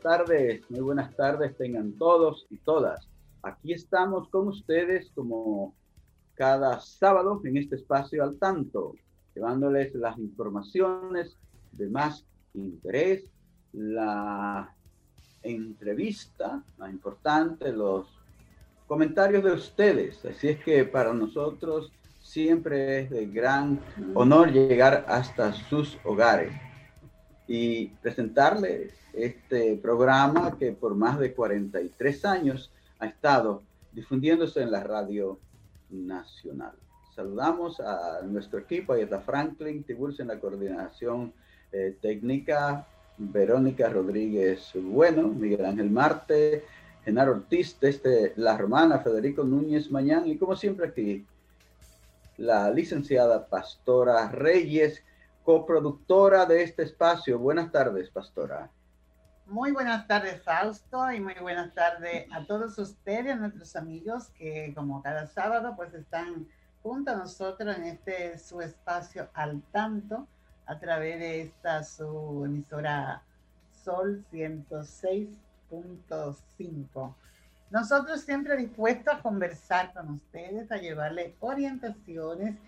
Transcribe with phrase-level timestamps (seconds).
[0.00, 3.08] Tardes, muy buenas tardes tengan todos y todas.
[3.42, 5.74] Aquí estamos con ustedes como
[6.34, 8.94] cada sábado en este espacio al tanto,
[9.34, 11.36] llevándoles las informaciones
[11.72, 13.24] de más interés,
[13.72, 14.74] la
[15.42, 18.06] entrevista más importante, los
[18.86, 20.24] comentarios de ustedes.
[20.24, 23.80] Así es que para nosotros siempre es de gran
[24.14, 26.52] honor llegar hasta sus hogares
[27.48, 34.84] y presentarles este programa que por más de 43 años ha estado difundiéndose en la
[34.84, 35.38] radio
[35.90, 36.72] nacional.
[37.16, 41.32] Saludamos a nuestro equipo, ahí está Franklin Tiburcio en la coordinación
[41.72, 46.64] eh, técnica, Verónica Rodríguez Bueno, Miguel Ángel Marte,
[47.04, 51.26] Genaro Ortiz desde La Romana, Federico Núñez Mañán y como siempre aquí
[52.36, 55.02] la licenciada Pastora Reyes,
[55.48, 57.38] coproductora de este espacio.
[57.38, 58.68] Buenas tardes, Pastora.
[59.46, 64.74] Muy buenas tardes, Fausto, y muy buenas tardes a todos ustedes, a nuestros amigos que
[64.76, 66.46] como cada sábado pues están
[66.82, 70.28] junto a nosotros en este su espacio al tanto
[70.66, 73.22] a través de esta su emisora
[73.82, 77.14] Sol 106.5.
[77.70, 82.58] Nosotros siempre dispuestos a conversar con ustedes, a llevarles orientaciones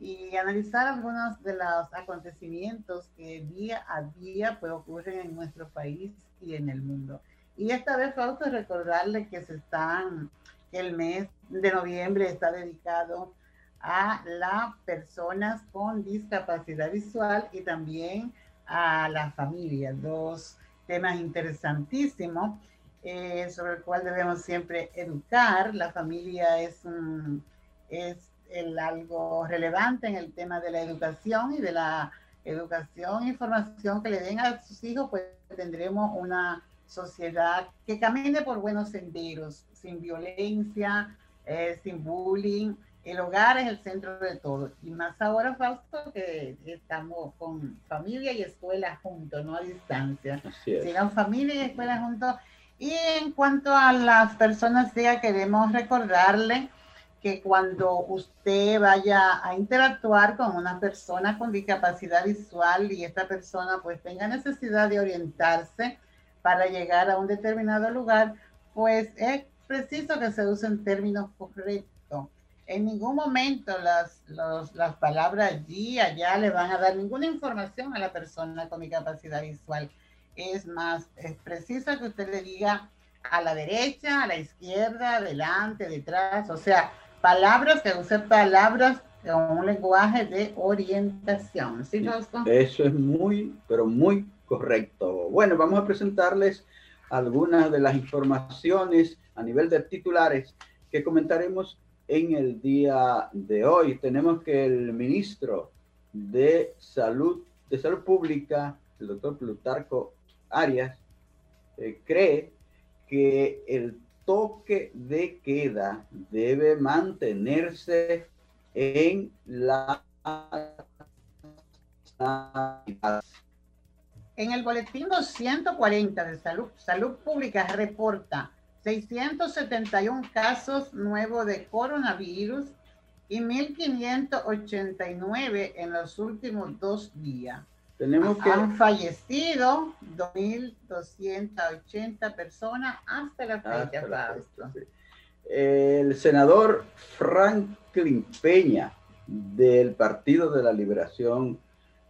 [0.00, 6.12] y analizar algunos de los acontecimientos que día a día pues, ocurren en nuestro país
[6.40, 7.20] y en el mundo.
[7.56, 10.30] Y esta vez falta recordarle que se están,
[10.70, 13.32] el mes de noviembre está dedicado
[13.80, 18.32] a las personas con discapacidad visual y también
[18.66, 22.58] a la familia, dos temas interesantísimos
[23.02, 25.74] eh, sobre el cual debemos siempre educar.
[25.74, 27.44] La familia es, un,
[27.88, 28.16] es
[28.50, 32.12] el, algo relevante en el tema de la educación y de la
[32.44, 35.22] educación e información que le den a sus hijos, pues
[35.54, 42.74] tendremos una sociedad que camine por buenos senderos, sin violencia, eh, sin bullying.
[43.04, 44.72] El hogar es el centro de todo.
[44.82, 50.42] Y más ahora, Fausto, que estamos con familia y escuela juntos, no a distancia.
[50.64, 52.34] Sigan familia y escuela juntos.
[52.78, 56.68] Y en cuanto a las personas, ya queremos recordarle
[57.22, 63.80] que cuando usted vaya a interactuar con una persona con discapacidad visual y esta persona
[63.82, 65.98] pues tenga necesidad de orientarse
[66.42, 68.34] para llegar a un determinado lugar,
[68.72, 72.28] pues es preciso que se usen términos correctos.
[72.66, 77.98] En ningún momento las, las palabras allí, allá le van a dar ninguna información a
[77.98, 79.90] la persona con discapacidad visual.
[80.36, 82.90] Es más, es preciso que usted le diga
[83.30, 86.92] a la derecha, a la izquierda, adelante, detrás, o sea,
[87.28, 91.84] palabras, que use palabras con un lenguaje de orientación.
[91.84, 92.02] ¿Sí,
[92.46, 95.28] Eso es muy, pero muy correcto.
[95.30, 96.64] Bueno, vamos a presentarles
[97.10, 100.54] algunas de las informaciones a nivel de titulares
[100.90, 103.98] que comentaremos en el día de hoy.
[103.98, 105.70] Tenemos que el ministro
[106.14, 110.14] de Salud, de Salud Pública, el doctor Plutarco
[110.48, 110.96] Arias,
[111.76, 112.52] eh, cree
[113.06, 113.98] que el
[114.28, 118.28] toque de queda debe mantenerse
[118.74, 120.04] en la
[124.36, 128.52] en el boletín 240 de salud, salud pública reporta
[128.84, 132.66] 671 casos nuevos de coronavirus
[133.30, 137.62] y 1.589 en los últimos dos días.
[137.98, 138.50] Tenemos que...
[138.50, 144.06] Han fallecido 2.280 personas hasta la fecha.
[145.44, 148.92] El senador Franklin Peña
[149.26, 151.58] del Partido de la Liberación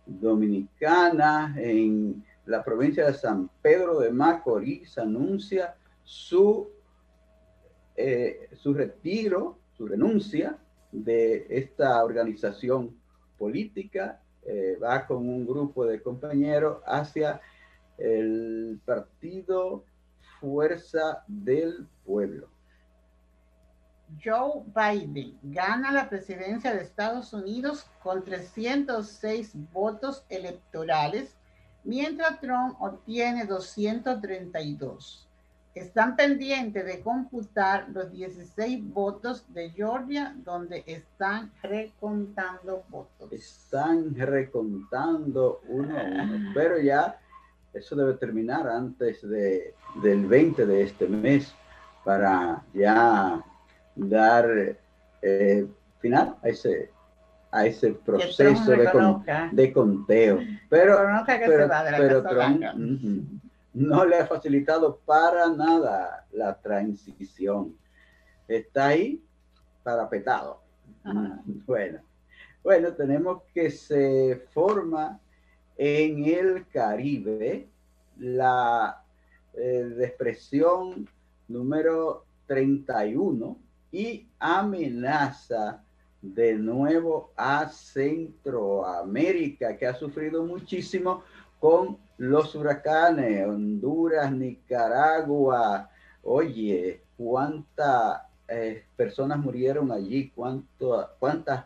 [0.05, 5.75] Dominicana en la provincia de San Pedro de Macorís anuncia
[6.05, 6.69] su,
[7.97, 10.59] eh, su retiro, su renuncia
[10.93, 12.95] de esta organización
[13.39, 17.41] política, eh, va con un grupo de compañeros hacia
[17.99, 19.85] el partido
[20.41, 22.49] Fuerza del Pueblo.
[24.25, 31.37] Joe Biden gana la presidencia de Estados Unidos con 306 votos electorales,
[31.85, 35.28] mientras Trump obtiene 232.
[35.79, 43.33] Están pendientes de computar los 16 votos de Georgia, donde están recontando votos.
[43.33, 47.17] Están recontando uno a uno, pero ya
[47.73, 51.55] eso debe terminar antes de, del 20 de este mes
[52.05, 53.41] para ya
[53.95, 54.77] dar
[55.23, 55.67] eh,
[56.01, 56.91] final a ese,
[57.53, 58.79] a ese proceso de,
[59.53, 60.41] de, conteo.
[60.69, 60.99] Pero,
[61.29, 62.63] pero, Trump
[63.79, 67.77] no le ha facilitado para nada la transición.
[68.49, 69.23] Está ahí
[69.83, 70.61] parapetado.
[71.67, 72.01] Bueno,
[72.63, 75.21] bueno, tenemos que se forma
[75.77, 77.69] en el Caribe
[78.19, 79.03] la
[79.55, 81.09] eh, expresión
[81.47, 83.57] número 31
[83.93, 85.83] y amenaza
[86.21, 91.23] de nuevo a Centroamérica, que ha sufrido muchísimo
[91.61, 95.89] con los huracanes, Honduras, Nicaragua.
[96.23, 101.65] Oye, cuántas eh, personas murieron allí, cuánto, cuántas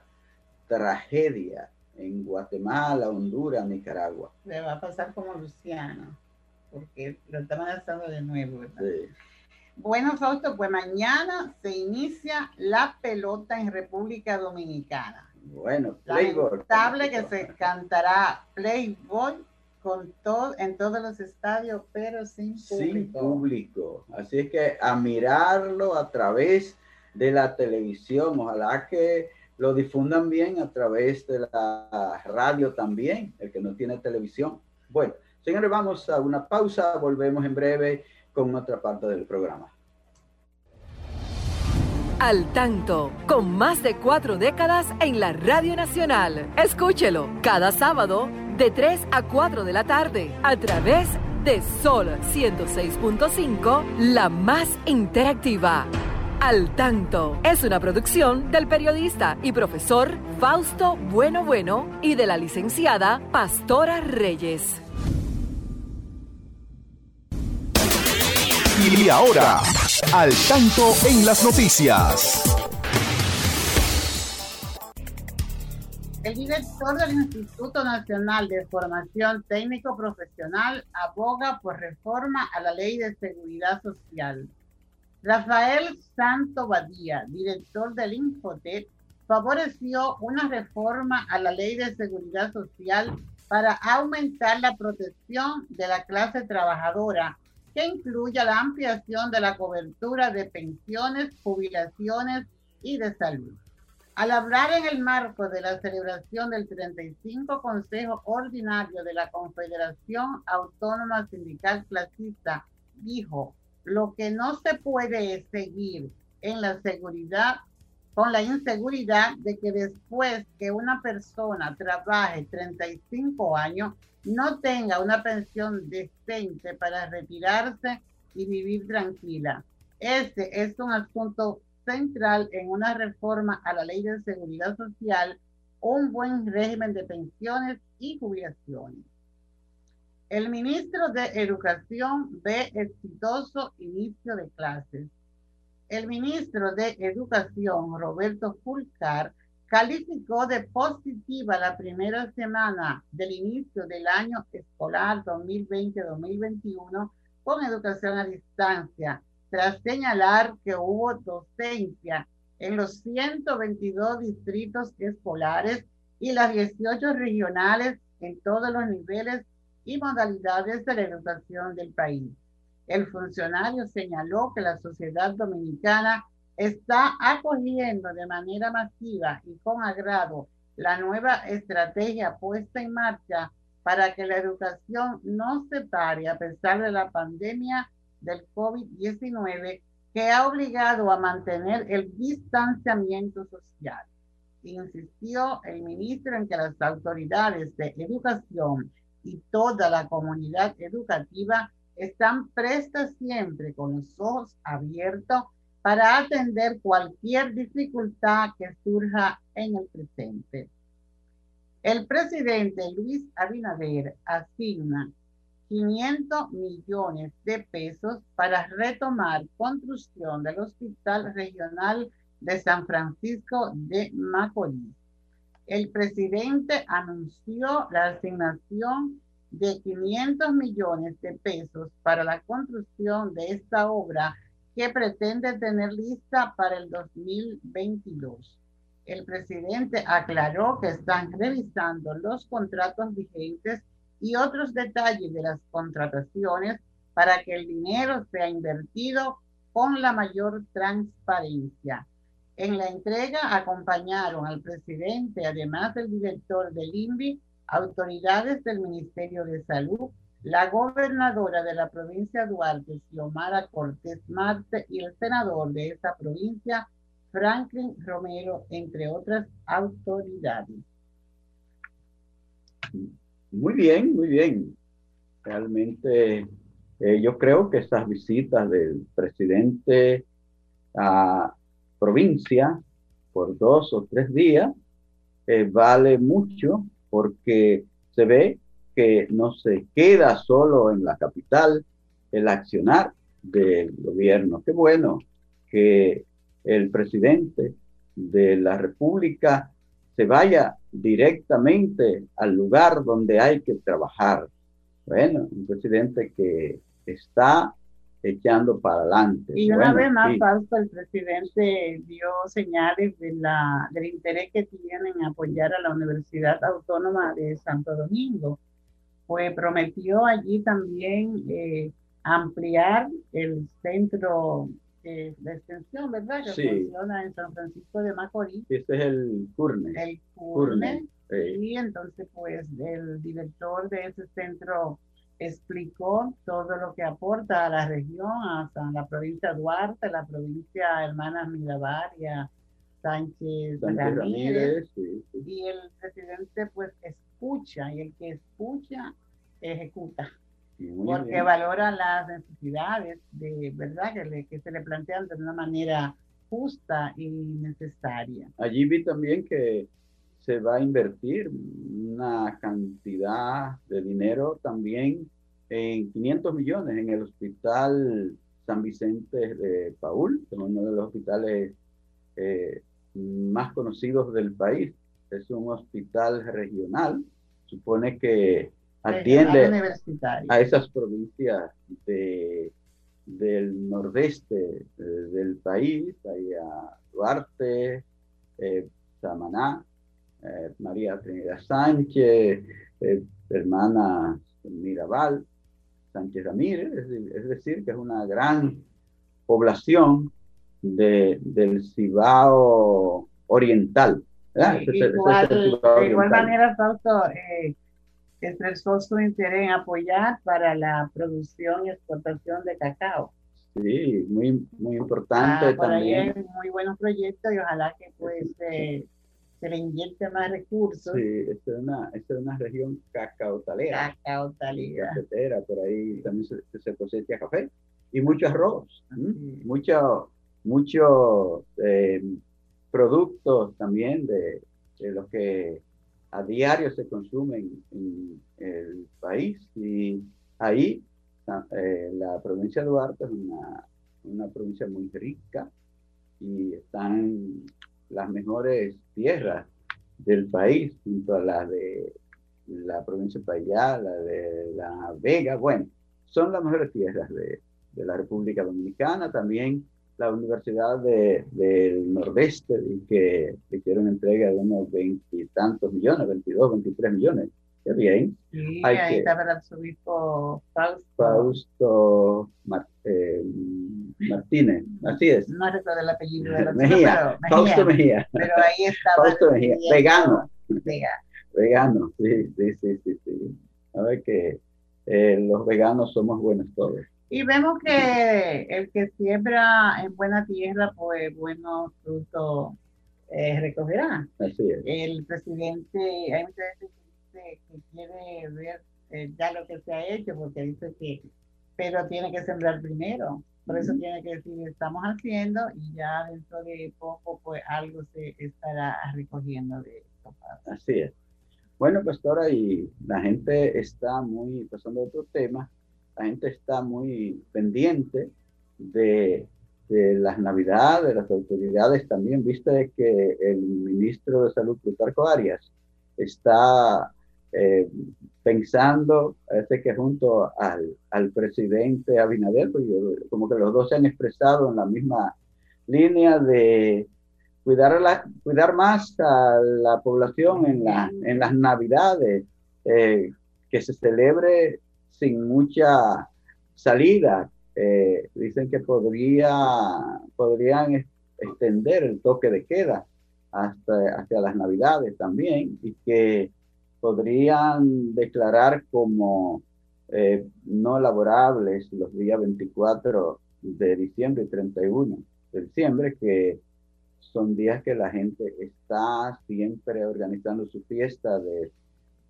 [0.69, 4.31] tragedias en Guatemala, Honduras, Nicaragua.
[4.45, 6.17] Le va a pasar como Luciano,
[6.71, 8.83] porque lo están amenazando de nuevo, ¿verdad?
[8.83, 9.09] Sí.
[9.77, 15.31] Bueno, Fausto, pues mañana se inicia la pelota en República Dominicana.
[15.45, 16.61] Bueno, Playboy.
[17.11, 19.45] que se cantará Playboy
[19.83, 22.93] con todo, en todos los estadios, pero sin público.
[22.93, 24.07] Sin público.
[24.17, 26.77] Así es que a mirarlo a través
[27.15, 28.39] de la televisión.
[28.39, 33.99] Ojalá que lo difundan bien a través de la radio también, el que no tiene
[33.99, 34.61] televisión.
[34.89, 35.15] Bueno,
[35.45, 36.97] señores, vamos a una pausa.
[36.97, 39.73] Volvemos en breve con otra parte del programa.
[42.19, 46.53] Al tanto, con más de cuatro décadas en la Radio Nacional.
[46.57, 48.29] Escúchelo cada sábado
[48.63, 51.09] de 3 a 4 de la tarde a través
[51.43, 55.89] de Sol 106.5, la más interactiva.
[56.39, 62.37] Al tanto es una producción del periodista y profesor Fausto Bueno Bueno y de la
[62.37, 64.81] licenciada Pastora Reyes.
[68.79, 69.61] Y ahora,
[70.13, 72.62] al tanto en las noticias.
[76.25, 82.97] El director del Instituto Nacional de Formación Técnico Profesional aboga por reforma a la Ley
[82.97, 84.49] de Seguridad Social.
[85.25, 88.87] Rafael Santo Badía, director del Infotep,
[89.27, 93.19] favoreció una reforma a la Ley de Seguridad Social
[93.49, 97.37] para aumentar la protección de la clase trabajadora
[97.75, 102.47] que incluya la ampliación de la cobertura de pensiones, jubilaciones
[102.81, 103.55] y de salud.
[104.15, 110.43] Al hablar en el marco de la celebración del 35 Consejo Ordinario de la Confederación
[110.45, 112.67] Autónoma Sindical Clasista,
[112.97, 113.55] dijo,
[113.85, 116.11] lo que no se puede es seguir
[116.43, 117.57] en la seguridad
[118.13, 123.95] con la inseguridad de que después que una persona trabaje 35 años,
[124.25, 128.03] no tenga una pensión decente para retirarse
[128.35, 129.65] y vivir tranquila.
[129.99, 135.39] Este es un asunto central en una reforma a la ley de seguridad social,
[135.81, 139.05] un buen régimen de pensiones y jubilaciones.
[140.29, 145.09] El ministro de Educación ve exitoso inicio de clases.
[145.89, 149.35] El ministro de Educación, Roberto Fulcar,
[149.67, 157.11] calificó de positiva la primera semana del inicio del año escolar 2020-2021
[157.43, 159.23] con educación a distancia,
[159.53, 162.27] tras señalar que hubo docencia
[162.59, 165.85] en los 122 distritos escolares
[166.19, 169.45] y las 18 regionales en todos los niveles
[169.85, 172.31] y modalidades de la educación del país.
[172.87, 176.25] El funcionario señaló que la sociedad dominicana
[176.57, 184.15] está acogiendo de manera masiva y con agrado la nueva estrategia puesta en marcha para
[184.15, 187.91] que la educación no se pare a pesar de la pandemia
[188.23, 194.05] del COVID-19 que ha obligado a mantener el distanciamiento social.
[194.63, 198.93] Insistió el ministro en que las autoridades de educación
[199.25, 205.45] y toda la comunidad educativa están prestas siempre con los ojos abiertos
[205.83, 210.69] para atender cualquier dificultad que surja en el presente.
[211.83, 215.11] El presidente Luis Abinader asigna
[215.73, 222.11] 500 millones de pesos para retomar construcción del Hospital Regional
[222.41, 224.95] de San Francisco de Macorís.
[225.67, 229.19] El presidente anunció la asignación
[229.51, 234.35] de 500 millones de pesos para la construcción de esta obra
[234.77, 238.59] que pretende tener lista para el 2022.
[239.07, 243.83] El presidente aclaró que están revisando los contratos vigentes
[244.23, 246.81] y otros detalles de las contrataciones
[247.13, 249.39] para que el dinero sea invertido
[249.73, 252.07] con la mayor transparencia.
[252.57, 259.65] En la entrega acompañaron al presidente, además del director del INVI, autoridades del Ministerio de
[259.65, 260.11] Salud,
[260.43, 266.89] la gobernadora de la provincia Duarte, Xiomara Cortés Marte, y el senador de esa provincia,
[267.33, 270.77] Franklin Romero, entre otras autoridades.
[273.53, 274.75] Muy bien, muy bien.
[275.45, 276.47] Realmente
[277.01, 280.25] eh, yo creo que estas visitas del presidente
[280.97, 281.55] a
[281.99, 282.81] provincia
[283.33, 284.73] por dos o tres días
[285.47, 288.59] eh, vale mucho porque se ve
[288.97, 291.85] que no se queda solo en la capital
[292.31, 294.63] el accionar del gobierno.
[294.65, 295.19] Qué bueno
[295.71, 296.25] que
[296.65, 297.75] el presidente
[298.17, 299.71] de la República
[300.17, 304.47] se vaya directamente al lugar donde hay que trabajar.
[305.07, 307.75] Bueno, un presidente que está
[308.23, 309.53] echando para adelante.
[309.57, 315.15] Y una vez más, Fausto, el presidente dio señales de la, del interés que tienen
[315.17, 318.59] en apoyar a la Universidad Autónoma de Santo Domingo.
[319.27, 321.91] Pues prometió allí también eh,
[322.23, 324.69] ampliar el centro
[325.03, 326.45] de extensión, ¿verdad?
[326.45, 328.65] Que funciona en San Francisco de Macorís.
[328.69, 330.03] Este es el CURNE.
[330.03, 331.07] El CURNE.
[331.59, 334.99] Y entonces, pues, el director de ese centro
[335.39, 341.05] explicó todo lo que aporta a la región, hasta la provincia de Duarte, la provincia
[341.05, 342.51] Hermanas Mirabal y a
[343.03, 344.91] Sánchez, Ramírez.
[344.97, 349.15] Y el presidente pues escucha y el que escucha
[349.61, 350.31] ejecuta.
[351.05, 356.15] Porque valora las necesidades de verdad que, que se le plantean de una manera
[356.49, 358.49] justa y necesaria.
[358.59, 359.89] Allí vi también que
[360.41, 365.31] se va a invertir una cantidad de dinero también
[365.71, 368.37] en 500 millones en el Hospital
[368.67, 371.73] San Vicente de Paul, que es uno de los hospitales
[372.37, 372.83] eh,
[373.15, 374.93] más conocidos del país.
[375.31, 377.25] Es un hospital regional,
[377.67, 378.71] supone que
[379.03, 379.95] atiende
[380.49, 381.71] a esas provincias
[382.07, 382.73] de,
[383.27, 388.05] del nordeste eh, del país, ahí a Duarte,
[388.59, 388.89] eh,
[389.21, 389.85] Samaná,
[390.43, 392.65] eh, María Trinidad Sánchez,
[393.01, 395.45] eh, hermana Mirabal,
[396.13, 398.83] Sánchez Ramírez, es, decir, que es una gran
[399.47, 400.33] población
[400.83, 404.23] de, del Cibao Oriental.
[404.55, 407.75] de igual manera, Fausto eh,
[408.49, 413.33] expresó su interés en apoyar para la producción y exportación de cacao.
[413.75, 416.33] Sí, muy, muy importante ah, también.
[416.37, 421.15] Ahí muy buenos proyectos y ojalá que pues se le más recursos.
[421.15, 424.17] Sí, esta es una, esta es una región cacautalera.
[424.25, 425.09] Cacautalera.
[425.09, 427.71] Cafetera, por ahí también se, se cosecha café
[428.13, 429.05] y mucho arroz,
[429.65, 430.29] muchos
[430.65, 432.23] mucho, eh,
[432.91, 434.63] productos también de,
[434.99, 435.81] de los que
[436.33, 440.23] a diario se consumen en el país y
[440.59, 441.05] ahí
[441.77, 443.87] eh, la provincia de Duarte es una,
[444.25, 445.71] una provincia muy rica
[446.41, 447.65] y están
[448.09, 449.67] las mejores tierras
[450.19, 452.13] del país, junto a las de
[452.67, 455.87] la provincia de Payá, la de La Vega, bueno,
[456.27, 457.61] son las mejores tierras de,
[457.93, 459.87] de la República Dominicana, también
[460.19, 462.75] la Universidad de, del Nordeste,
[463.09, 467.49] que, que una entrega de unos veintitantos millones, 22, 23 millones.
[467.85, 468.37] Qué bien.
[468.53, 471.05] Sí, Hay ahí que, estaba el arzobispo Fausto.
[471.17, 472.51] Fausto
[473.05, 473.43] eh,
[474.21, 475.49] Martínez, así es.
[475.49, 478.29] No recuerdo el apellido de la Mejía, Fausto Mejía.
[478.33, 479.29] Pero ahí estaba.
[479.29, 480.51] Fausto Mejía, vegano.
[481.55, 482.13] Vegano.
[482.19, 483.21] sí, sí, sí, sí.
[483.25, 483.59] sí.
[483.95, 484.61] A ver que
[485.07, 487.01] eh, los veganos somos buenos todos.
[487.35, 492.75] Y vemos que el que siembra en buena tierra, pues buenos frutos
[493.31, 494.29] eh, recogerá.
[494.39, 494.83] Así es.
[494.85, 495.99] El presidente,
[496.35, 496.95] hay mucha gente
[497.33, 501.23] que, que quiere ver eh, ya lo que se ha hecho, porque dice que,
[501.75, 503.43] pero tiene que sembrar primero.
[503.65, 508.37] Por eso tiene que decir, estamos haciendo y ya dentro de poco, pues algo se
[508.37, 510.35] estará recogiendo de esto.
[510.67, 511.15] Así es.
[511.79, 515.71] Bueno, pastora, y la gente está muy, pasando a otro tema,
[516.17, 518.31] la gente está muy pendiente
[518.79, 519.47] de,
[519.89, 525.71] de las navidades, de las autoridades también, viste que el ministro de Salud, Plutarco Arias,
[526.17, 527.13] está
[527.53, 527.89] eh,
[528.43, 532.85] pensando, parece que junto al, al presidente Abinader, pues
[533.31, 535.35] como que los dos se han expresado en la misma
[535.87, 537.07] línea de
[537.65, 542.45] cuidar, la, cuidar más a la población en, la, en las navidades,
[542.85, 543.33] eh,
[543.71, 544.81] que se celebre
[545.13, 546.29] sin mucha
[546.75, 547.51] salida.
[547.75, 549.51] Eh, dicen que podría,
[550.37, 551.07] podrían
[551.39, 553.07] extender el toque de queda
[553.51, 556.51] hasta, hasta las navidades también y que
[557.01, 559.63] podrían declarar como
[560.09, 565.19] eh, no laborables los días 24 de diciembre y 31
[565.53, 566.61] de diciembre, que
[567.21, 571.71] son días que la gente está siempre organizando su fiesta de,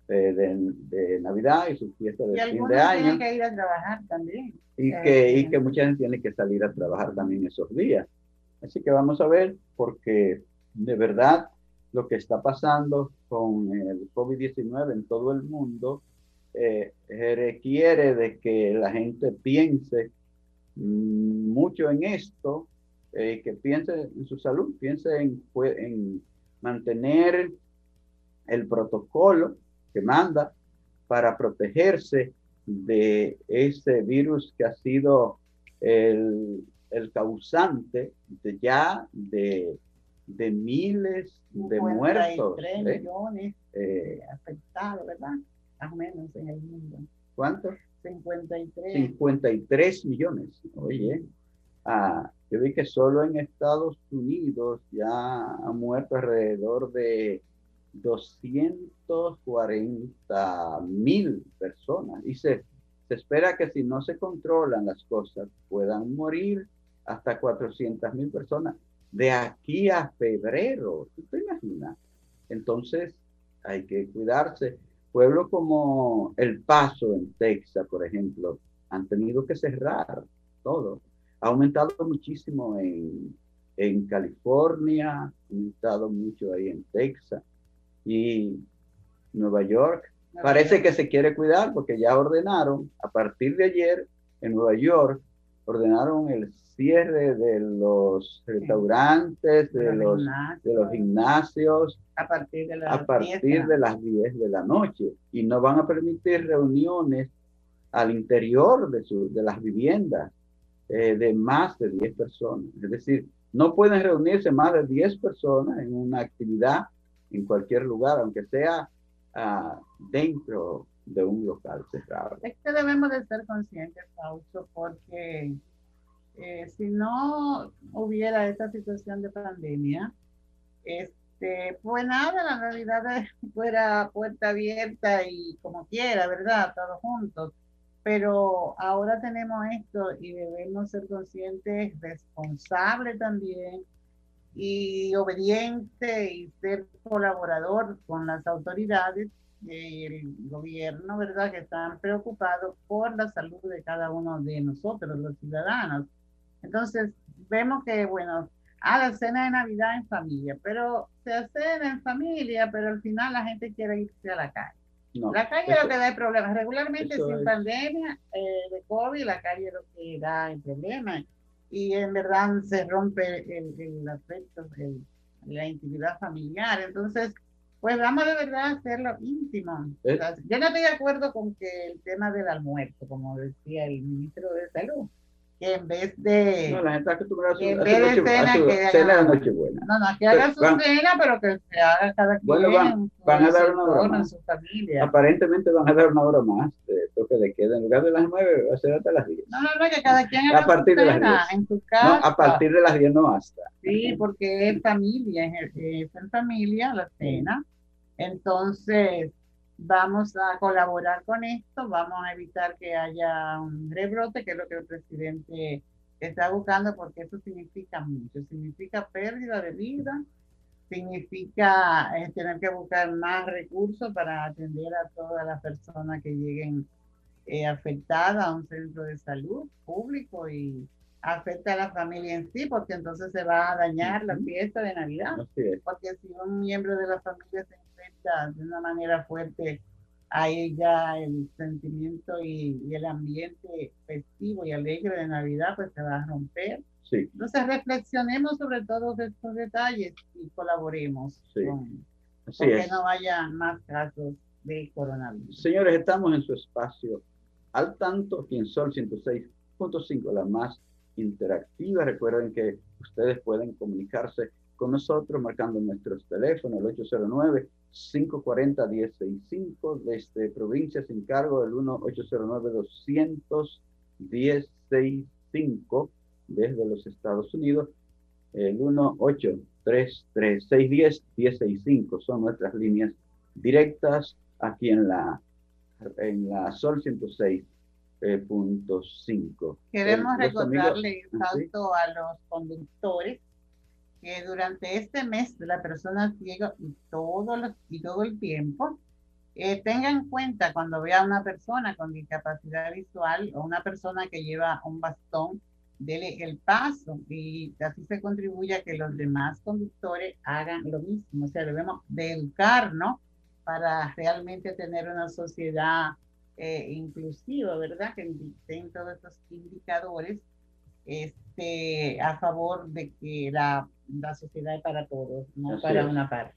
[0.07, 3.01] de, Navidad y su fiesta de fin de año.
[3.01, 4.53] tienen que ir a trabajar también.
[4.75, 8.07] Y, que, y que mucha gente tiene que salir a trabajar también esos días.
[8.61, 10.41] Así que vamos a ver, porque
[10.73, 11.49] de verdad
[11.91, 16.01] lo que está pasando con el COVID-19 en todo el mundo
[16.53, 20.11] eh, requiere de que la gente piense
[20.75, 22.67] mm, mucho en esto
[23.13, 25.43] eh, que piense en su salud, piense en,
[25.77, 26.23] en
[26.61, 27.51] mantener
[28.47, 29.55] el protocolo
[29.93, 30.53] que manda
[31.07, 32.33] para protegerse
[32.65, 35.39] de ese virus que ha sido
[35.81, 39.77] el, el causante de ya de,
[40.27, 42.57] de miles de muertos.
[42.59, 42.83] ¿eh?
[42.83, 45.33] millones eh, afectados, ¿verdad?
[45.79, 46.97] Más o menos en el mundo.
[47.35, 47.75] ¿Cuántos?
[48.03, 48.93] 53.
[48.93, 50.61] 53 millones.
[50.75, 51.23] Oye,
[51.85, 57.41] ah, yo vi que solo en Estados Unidos ya han muerto alrededor de
[57.93, 62.25] 240 mil personas.
[62.25, 62.65] Y se,
[63.07, 66.67] se espera que si no se controlan las cosas puedan morir
[67.05, 68.75] hasta 400 mil personas
[69.11, 71.07] de aquí a febrero.
[71.15, 71.97] ¿Tú te imaginas?
[72.49, 73.15] Entonces
[73.63, 74.77] hay que cuidarse.
[75.11, 80.23] Pueblos como El Paso en Texas, por ejemplo, han tenido que cerrar
[80.63, 81.01] todo
[81.43, 83.35] ha aumentado muchísimo en,
[83.75, 87.43] en California, ha aumentado mucho ahí en Texas
[88.05, 88.59] y
[89.33, 90.11] Nueva York.
[90.41, 94.07] Parece que se quiere cuidar porque ya ordenaron, a partir de ayer
[94.41, 95.21] en Nueva York,
[95.65, 100.23] ordenaron el cierre de los restaurantes, de, los,
[100.63, 105.13] de los gimnasios, a partir, de, a partir de las 10 de la noche.
[105.31, 107.29] Y no van a permitir reuniones
[107.91, 110.31] al interior de, su, de las viviendas.
[110.89, 112.65] Eh, de más de 10 personas.
[112.83, 116.87] Es decir, no pueden reunirse más de 10 personas en una actividad
[117.37, 118.89] en cualquier lugar, aunque sea
[119.35, 122.37] uh, dentro de un local cerrado.
[122.41, 125.53] Es que debemos de ser conscientes, Fausto, porque
[126.37, 130.13] eh, si no hubiera esta situación de pandemia,
[130.85, 133.03] este, pues nada, la realidad
[133.53, 136.73] fuera puerta abierta y como quiera, ¿verdad?
[136.75, 137.53] Todos juntos
[138.03, 143.81] pero ahora tenemos esto y debemos ser conscientes, responsables también
[144.55, 149.29] y obediente y ser colaborador con las autoridades
[149.65, 151.51] y el gobierno, ¿verdad?
[151.51, 156.05] Que están preocupados por la salud de cada uno de nosotros, los ciudadanos.
[156.61, 157.11] Entonces,
[157.49, 158.49] vemos que, bueno,
[158.81, 163.33] a la cena de Navidad en familia, pero se hace en familia, pero al final
[163.33, 166.53] la gente quiere irse a la calle la calle es lo que da el problema.
[166.53, 171.23] Regularmente sin pandemia eh, de COVID, la calle es lo que da el problema.
[171.73, 175.01] Y en verdad se rompe el, el aspecto, de
[175.47, 176.81] la intimidad familiar.
[176.81, 177.33] Entonces,
[177.81, 179.91] pues vamos de verdad a hacerlo íntimo.
[180.03, 180.19] ¿Eh?
[180.47, 184.53] yo no estoy de acuerdo con que el tema del almuerzo, como decía el ministro
[184.53, 185.09] de Salud,
[185.63, 186.71] que en vez de.
[186.71, 189.81] No, la gente acostumbrada a su, en vez de cena, que cena de Nochebuena.
[189.87, 192.45] No, no, que haga su cena, pero que se haga cada quien.
[192.45, 194.29] Bueno, van, van a dar una hora más.
[194.29, 195.05] Su familia.
[195.05, 197.77] Aparentemente van a dar una hora más de toque de queda.
[197.77, 199.47] En lugar de las nueve, va a ser hasta las diez.
[199.47, 201.81] No, no, no, que cada quien haga a partir su de cena las en su
[201.85, 202.19] casa.
[202.19, 203.61] No, a partir de las diez no hasta.
[203.81, 207.63] Sí, porque es familia, es, es en familia la cena.
[208.17, 209.31] Entonces
[209.85, 214.67] vamos a colaborar con esto, vamos a evitar que haya un rebrote, que es lo
[214.67, 215.83] que el presidente
[216.19, 220.23] está buscando, porque eso significa mucho, significa pérdida de vida,
[220.89, 226.87] significa eh, tener que buscar más recursos para atender a todas las personas que lleguen
[227.45, 230.87] eh, afectadas a un centro de salud público y,
[231.23, 234.93] afecta a la familia en sí, porque entonces se va a dañar la fiesta de
[234.93, 235.37] Navidad.
[235.83, 239.81] Porque si un miembro de la familia se enfrenta de una manera fuerte
[240.29, 246.17] ahí ya el sentimiento y, el ambiente festivo y alegre de Navidad pues se va
[246.17, 246.83] a romper.
[247.03, 247.29] Sí.
[247.31, 251.65] Entonces reflexionemos sobre todos estos detalles y colaboremos sí.
[251.65, 252.05] con,
[252.57, 254.33] que no haya más casos
[254.63, 255.61] de coronavirus.
[255.61, 257.21] Señores, estamos en su espacio
[257.71, 260.81] al tanto aquí en Sol 106.5, la más
[261.17, 262.05] interactiva.
[262.05, 270.49] Recuerden que ustedes pueden comunicarse con nosotros marcando nuestros teléfonos, el 809 540 1065 desde
[270.49, 273.81] provincia sin cargo del 1809 200
[274.19, 276.09] 1065
[276.47, 277.89] desde los Estados Unidos
[278.53, 280.25] el 1833
[280.69, 283.11] 610 1065 son nuestras líneas
[283.53, 285.39] directas aquí en la
[286.17, 287.01] en la Sol
[288.23, 289.77] 106.5.
[289.91, 293.39] Queremos recordarle tanto a los conductores
[294.21, 298.97] que durante este mes la persona ciega y todo, los, y todo el tiempo,
[299.55, 304.27] eh, tenga en cuenta cuando vea a una persona con discapacidad visual o una persona
[304.31, 305.61] que lleva un bastón,
[305.99, 311.45] dele el paso y así se contribuye a que los demás conductores hagan lo mismo.
[311.45, 313.19] O sea, debemos de educarnos
[313.63, 316.11] para realmente tener una sociedad
[316.57, 318.13] eh, inclusiva, ¿verdad?
[318.15, 318.31] Que
[318.67, 320.39] en todos estos indicadores
[321.05, 326.55] este, a favor de que la, la sociedad es para todos, no para una parte.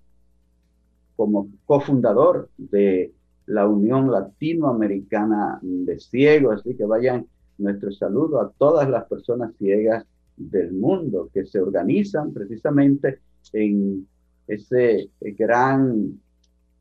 [1.16, 3.14] como cofundador de
[3.48, 6.60] la Unión Latinoamericana de Ciegos.
[6.60, 7.26] Así que vayan
[7.58, 13.20] nuestro saludo a todas las personas ciegas del mundo que se organizan precisamente
[13.54, 14.08] en
[14.48, 16.20] ese gran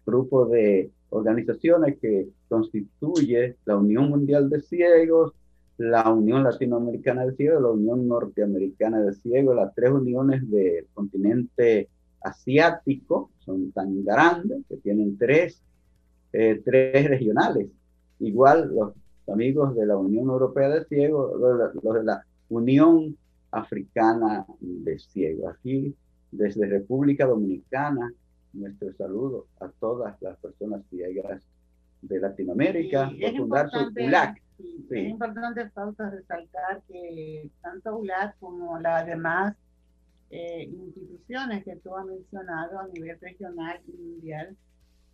[0.05, 5.33] grupo de organizaciones que constituye la Unión Mundial de Ciegos,
[5.79, 11.88] la Unión Latinoamericana de Ciegos, la Unión Norteamericana de Ciegos, las tres uniones del continente
[12.20, 15.62] asiático, son tan grandes que tienen tres,
[16.33, 17.68] eh, tres regionales.
[18.18, 18.92] Igual los
[19.33, 23.16] amigos de la Unión Europea de Ciegos, los de la Unión
[23.53, 25.55] Africana de Ciegos.
[25.55, 25.94] Aquí
[26.33, 28.12] desde República Dominicana,
[28.55, 31.43] nuestro saludo a todas las personas ciegas
[32.03, 34.43] de Latinoamérica, es importante, ULAC.
[34.90, 39.57] Es importante, Fausto, resaltar que tanto ULAC como las demás
[40.31, 44.57] eh, instituciones que tú has mencionado a nivel regional y mundial,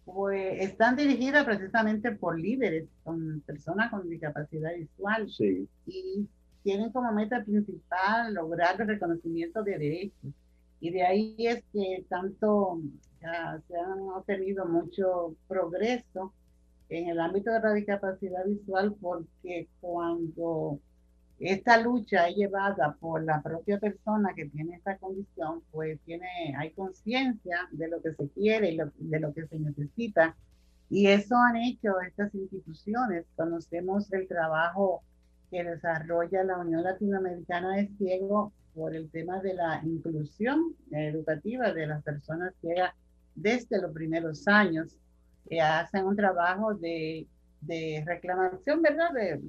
[0.04, 5.30] pues están dirigidas precisamente por líderes, con personas con discapacidad visual.
[5.30, 5.68] Sí.
[5.86, 6.26] Y
[6.62, 10.34] tienen como meta principal lograr el reconocimiento de derechos
[10.80, 12.80] y de ahí es que tanto
[13.20, 16.32] se han obtenido mucho progreso
[16.88, 20.80] en el ámbito de la discapacidad visual porque cuando
[21.38, 26.70] esta lucha es llevada por la propia persona que tiene esta condición, pues tiene, hay
[26.72, 28.78] conciencia de lo que se quiere y
[29.08, 30.36] de lo que se necesita.
[30.90, 33.24] Y eso han hecho estas instituciones.
[33.36, 35.02] Conocemos el trabajo
[35.50, 41.86] que desarrolla la Unión Latinoamericana de Ciegos por el tema de la inclusión educativa de
[41.86, 42.92] las personas ciegas
[43.40, 44.96] desde los primeros años.
[45.48, 47.26] que hacen un trabajo de
[47.60, 49.12] de reclamación, ¿verdad?
[49.12, 49.40] De,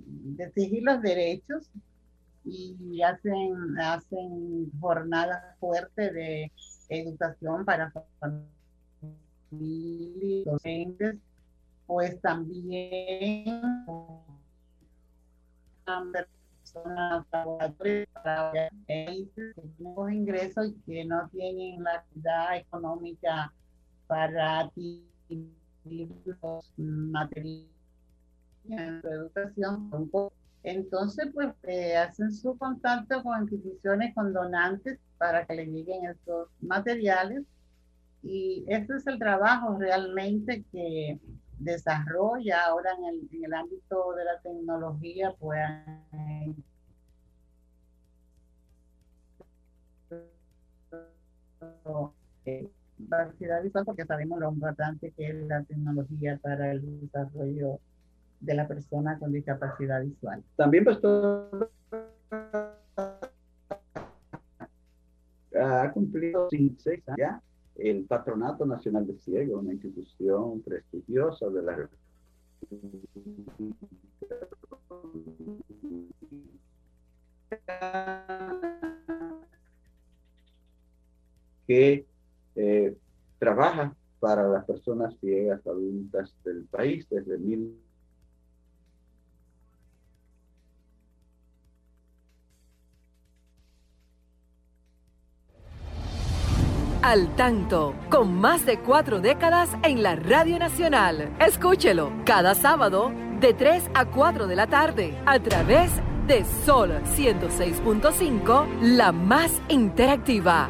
[0.45, 1.69] exigir los derechos
[2.43, 6.51] y hacen, hacen jornadas fuertes de
[6.89, 8.49] educación para familias,
[10.45, 11.17] docentes,
[11.85, 13.61] pues también
[15.85, 18.07] personas trabajadores
[19.77, 23.53] los ingresos y que no tienen la actividad económica
[24.11, 24.69] para
[25.85, 27.71] los materiales
[29.01, 29.89] su educación,
[30.63, 36.49] entonces, pues eh, hacen su contacto con instituciones, con donantes para que le lleguen estos
[36.59, 37.43] materiales.
[38.21, 41.17] Y ese es el trabajo realmente que
[41.57, 45.61] desarrolla ahora en el, en el ámbito de la tecnología, pues
[53.63, 57.79] visual porque sabemos lo importante que es la tecnología para el desarrollo
[58.39, 60.43] de la persona con discapacidad visual.
[60.55, 61.71] También, pastor,
[65.59, 67.41] ha cumplido seis años ya
[67.75, 71.89] el Patronato Nacional de Ciegos, una institución prestigiosa de la
[81.67, 82.05] que
[82.55, 82.95] eh,
[83.39, 87.75] trabaja para las personas ciegas adultas del país desde mil
[97.01, 101.35] Al tanto, con más de cuatro décadas en la Radio Nacional.
[101.39, 105.91] Escúchelo cada sábado de 3 a 4 de la tarde a través
[106.27, 110.69] de Sol 106.5, la más interactiva.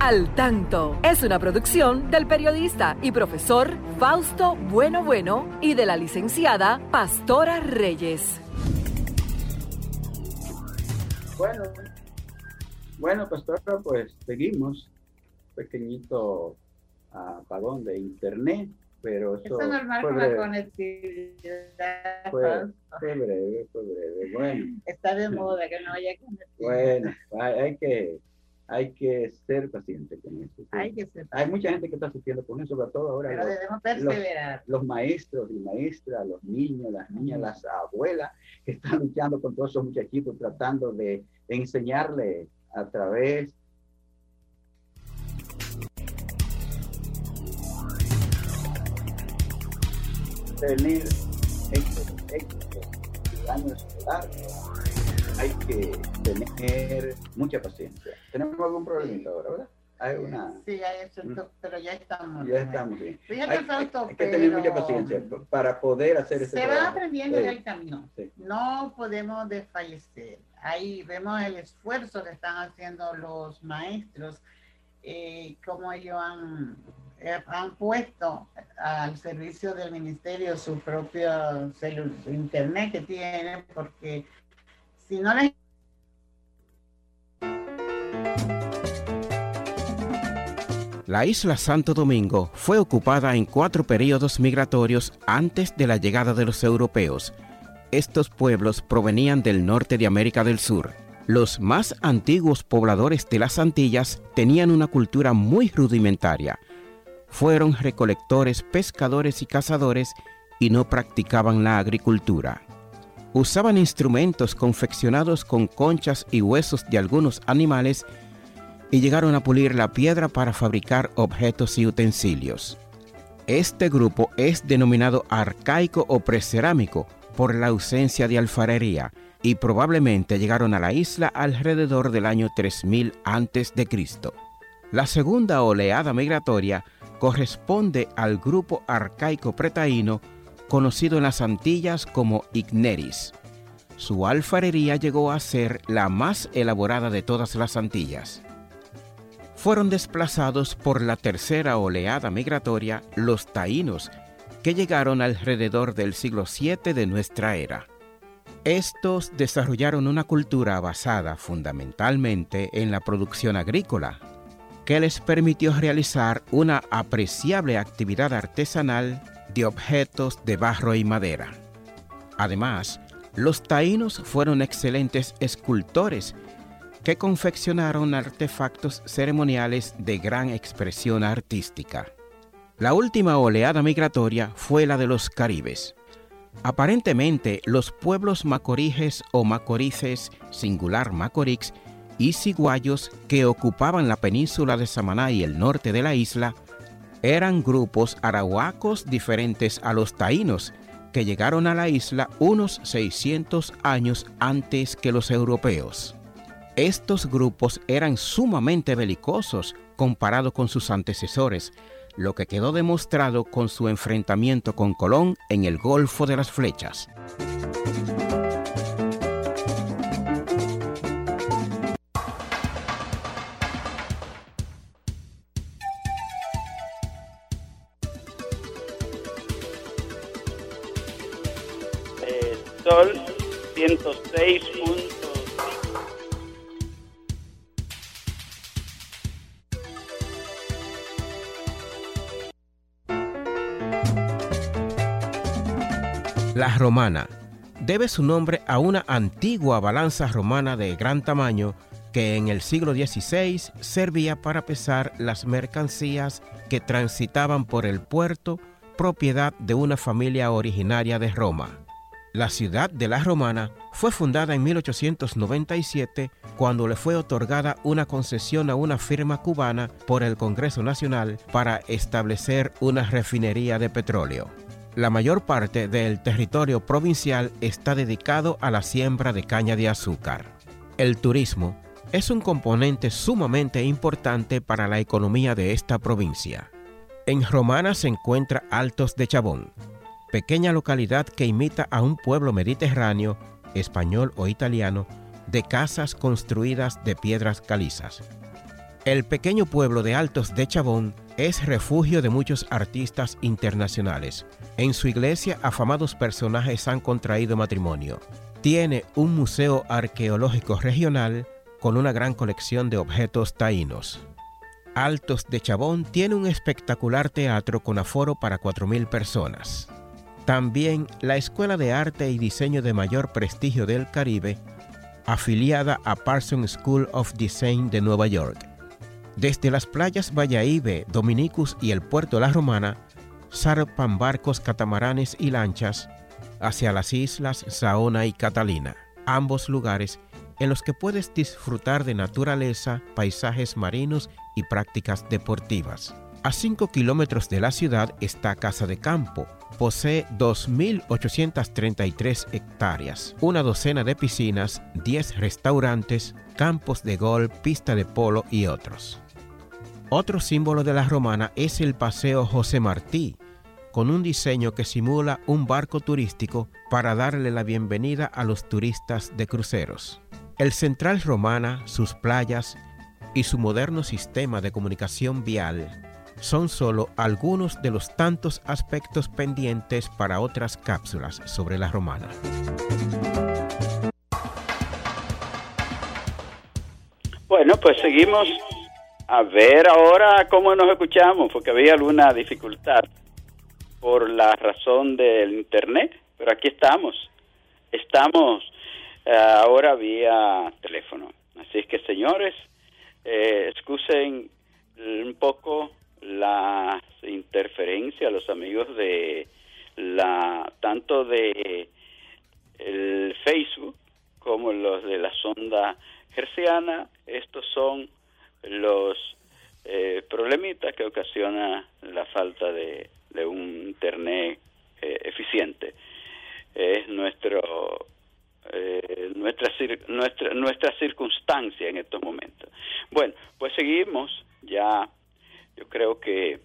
[0.00, 5.96] Al tanto es una producción del periodista y profesor Fausto Bueno Bueno y de la
[5.96, 8.40] licenciada Pastora Reyes.
[11.38, 11.62] Bueno,
[12.98, 14.90] bueno, Pastora, pues seguimos
[15.54, 16.56] pequeñito
[17.10, 18.68] apagón de internet,
[19.00, 20.34] pero eso, es normal fue con breve.
[20.34, 22.30] la conectividad.
[22.30, 22.66] Fue,
[23.00, 24.32] fue breve, fue breve.
[24.32, 26.58] Bueno, Está de moda que no haya conectividad.
[26.58, 28.18] bueno, hay, hay que
[28.66, 30.54] hay que ser paciente con eso.
[30.56, 30.68] sí.
[30.70, 31.26] Hay que ser.
[31.30, 34.62] Hay mucha gente que está sufriendo con eso, sobre todo ahora Pero los, debemos perseverar.
[34.66, 38.32] los maestros y maestras, los niños, las niñas, las abuelas
[38.64, 43.54] que están luchando con todos esos muchachitos, tratando de enseñarle a través
[50.58, 51.02] tener
[51.72, 52.80] éxito, éxito
[53.42, 54.30] el año escolar,
[55.38, 55.92] hay que
[56.22, 58.12] tener mucha paciencia.
[58.32, 59.68] Tenemos algún problemita ahora, ¿verdad?
[59.98, 62.46] Hay una, Sí, hay cierto, pero ya estamos.
[62.46, 63.18] ya estamos bien.
[63.26, 66.90] Fíjate, Hay, hay- que tener mucha paciencia para poder hacer ese Se va trabajo.
[66.90, 67.44] aprendiendo Sí.
[67.44, 68.08] en el camino.
[68.16, 68.32] Sí.
[68.36, 70.40] No podemos desfallecer.
[70.60, 74.40] Ahí vemos el esfuerzo que están haciendo los maestros,
[75.02, 76.76] eh, cómo ellos han,
[77.20, 81.30] eh, han puesto al servicio del ministerio su propio
[81.80, 84.26] celu- internet que tienen, porque
[91.06, 96.46] La isla Santo Domingo fue ocupada en cuatro periodos migratorios antes de la llegada de
[96.46, 97.34] los europeos.
[97.90, 100.94] Estos pueblos provenían del norte de América del Sur.
[101.26, 106.58] Los más antiguos pobladores de las Antillas tenían una cultura muy rudimentaria.
[107.28, 110.12] Fueron recolectores, pescadores y cazadores
[110.58, 112.62] y no practicaban la agricultura.
[113.34, 118.06] Usaban instrumentos confeccionados con conchas y huesos de algunos animales
[118.90, 122.78] y llegaron a pulir la piedra para fabricar objetos y utensilios.
[123.48, 130.72] Este grupo es denominado arcaico o precerámico por la ausencia de alfarería, y probablemente llegaron
[130.72, 133.88] a la isla alrededor del año 3000 a.C.
[134.90, 136.84] La segunda oleada migratoria
[137.18, 140.20] corresponde al grupo arcaico pretaíno
[140.68, 143.32] conocido en las Antillas como Igneris.
[143.96, 148.42] Su alfarería llegó a ser la más elaborada de todas las Antillas.
[149.56, 154.10] Fueron desplazados por la tercera oleada migratoria los taínos,
[154.62, 157.86] que llegaron alrededor del siglo VII de nuestra era.
[158.64, 164.18] Estos desarrollaron una cultura basada fundamentalmente en la producción agrícola,
[164.86, 169.22] que les permitió realizar una apreciable actividad artesanal
[169.54, 171.52] de objetos de barro y madera.
[172.38, 173.00] Además,
[173.36, 176.34] los taínos fueron excelentes escultores
[177.02, 182.06] que confeccionaron artefactos ceremoniales de gran expresión artística.
[182.78, 185.94] La última oleada migratoria fue la de los caribes.
[186.62, 191.72] Aparentemente, los pueblos macoriges o macorices, singular macorix,
[192.18, 196.54] y ciguayos que ocupaban la península de Samaná y el norte de la isla
[197.24, 200.74] eran grupos arahuacos diferentes a los taínos
[201.10, 206.14] que llegaron a la isla unos 600 años antes que los europeos.
[206.76, 211.72] Estos grupos eran sumamente belicosos comparado con sus antecesores,
[212.16, 217.08] lo que quedó demostrado con su enfrentamiento con Colón en el Golfo de las Flechas.
[233.74, 234.62] 106
[246.54, 247.28] La romana
[247.80, 251.74] debe su nombre a una antigua balanza romana de gran tamaño
[252.12, 258.60] que en el siglo XVI servía para pesar las mercancías que transitaban por el puerto,
[258.96, 261.83] propiedad de una familia originaria de Roma.
[262.34, 268.70] La ciudad de La Romana fue fundada en 1897 cuando le fue otorgada una concesión
[268.70, 274.50] a una firma cubana por el Congreso Nacional para establecer una refinería de petróleo.
[274.96, 280.44] La mayor parte del territorio provincial está dedicado a la siembra de caña de azúcar.
[280.98, 286.68] El turismo es un componente sumamente importante para la economía de esta provincia.
[287.26, 289.72] En Romana se encuentra Altos de Chabón,
[290.34, 293.38] pequeña localidad que imita a un pueblo mediterráneo,
[293.76, 295.06] español o italiano,
[295.46, 298.20] de casas construidas de piedras calizas.
[299.04, 304.44] El pequeño pueblo de Altos de Chabón es refugio de muchos artistas internacionales.
[304.76, 308.18] En su iglesia afamados personajes han contraído matrimonio.
[308.60, 311.46] Tiene un museo arqueológico regional
[311.78, 314.18] con una gran colección de objetos taínos.
[314.96, 319.93] Altos de Chabón tiene un espectacular teatro con aforo para 4.000 personas.
[320.44, 324.58] También la Escuela de Arte y Diseño de mayor prestigio del Caribe,
[325.26, 328.68] afiliada a Parsons School of Design de Nueva York.
[329.36, 332.98] Desde las playas Valladolid, Dominicus y el puerto La Romana,
[333.52, 336.08] zarpan barcos catamaranes y lanchas
[336.60, 340.20] hacia las islas Saona y Catalina, ambos lugares
[340.60, 346.14] en los que puedes disfrutar de naturaleza, paisajes marinos y prácticas deportivas.
[346.44, 349.46] A 5 kilómetros de la ciudad está Casa de Campo,
[349.78, 358.44] posee 2.833 hectáreas, una docena de piscinas, 10 restaurantes, campos de golf, pista de polo
[358.50, 359.22] y otros.
[360.10, 363.36] Otro símbolo de la romana es el Paseo José Martí,
[363.90, 369.32] con un diseño que simula un barco turístico para darle la bienvenida a los turistas
[369.34, 370.20] de cruceros.
[370.58, 372.76] El Central Romana, sus playas
[373.34, 376.03] y su moderno sistema de comunicación vial
[376.44, 382.28] son solo algunos de los tantos aspectos pendientes para otras cápsulas sobre la romana.
[387.48, 388.46] Bueno, pues seguimos
[389.26, 393.04] a ver ahora cómo nos escuchamos, porque había alguna dificultad
[394.00, 397.16] por la razón del internet, pero aquí estamos.
[397.90, 398.62] Estamos
[399.24, 401.32] eh, ahora vía teléfono.
[401.58, 402.54] Así que, señores,
[403.24, 404.50] eh, excusen
[404.98, 405.90] un poco
[406.24, 409.46] las interferencias, los amigos de
[409.96, 411.88] la tanto de
[412.78, 413.96] el Facebook
[414.38, 415.96] como los de la sonda
[416.36, 418.08] herciana, estos son
[418.62, 419.16] los
[419.84, 423.10] eh, problemitas que ocasiona la falta de,
[423.46, 424.58] un internet
[425.02, 425.94] eh, eficiente.
[426.74, 428.06] Es nuestro
[428.72, 429.70] eh, nuestra,
[430.08, 432.70] nuestra, nuestra circunstancia en estos momentos.
[433.10, 434.30] Bueno, pues seguimos
[434.62, 435.08] ya,
[435.76, 436.60] yo creo que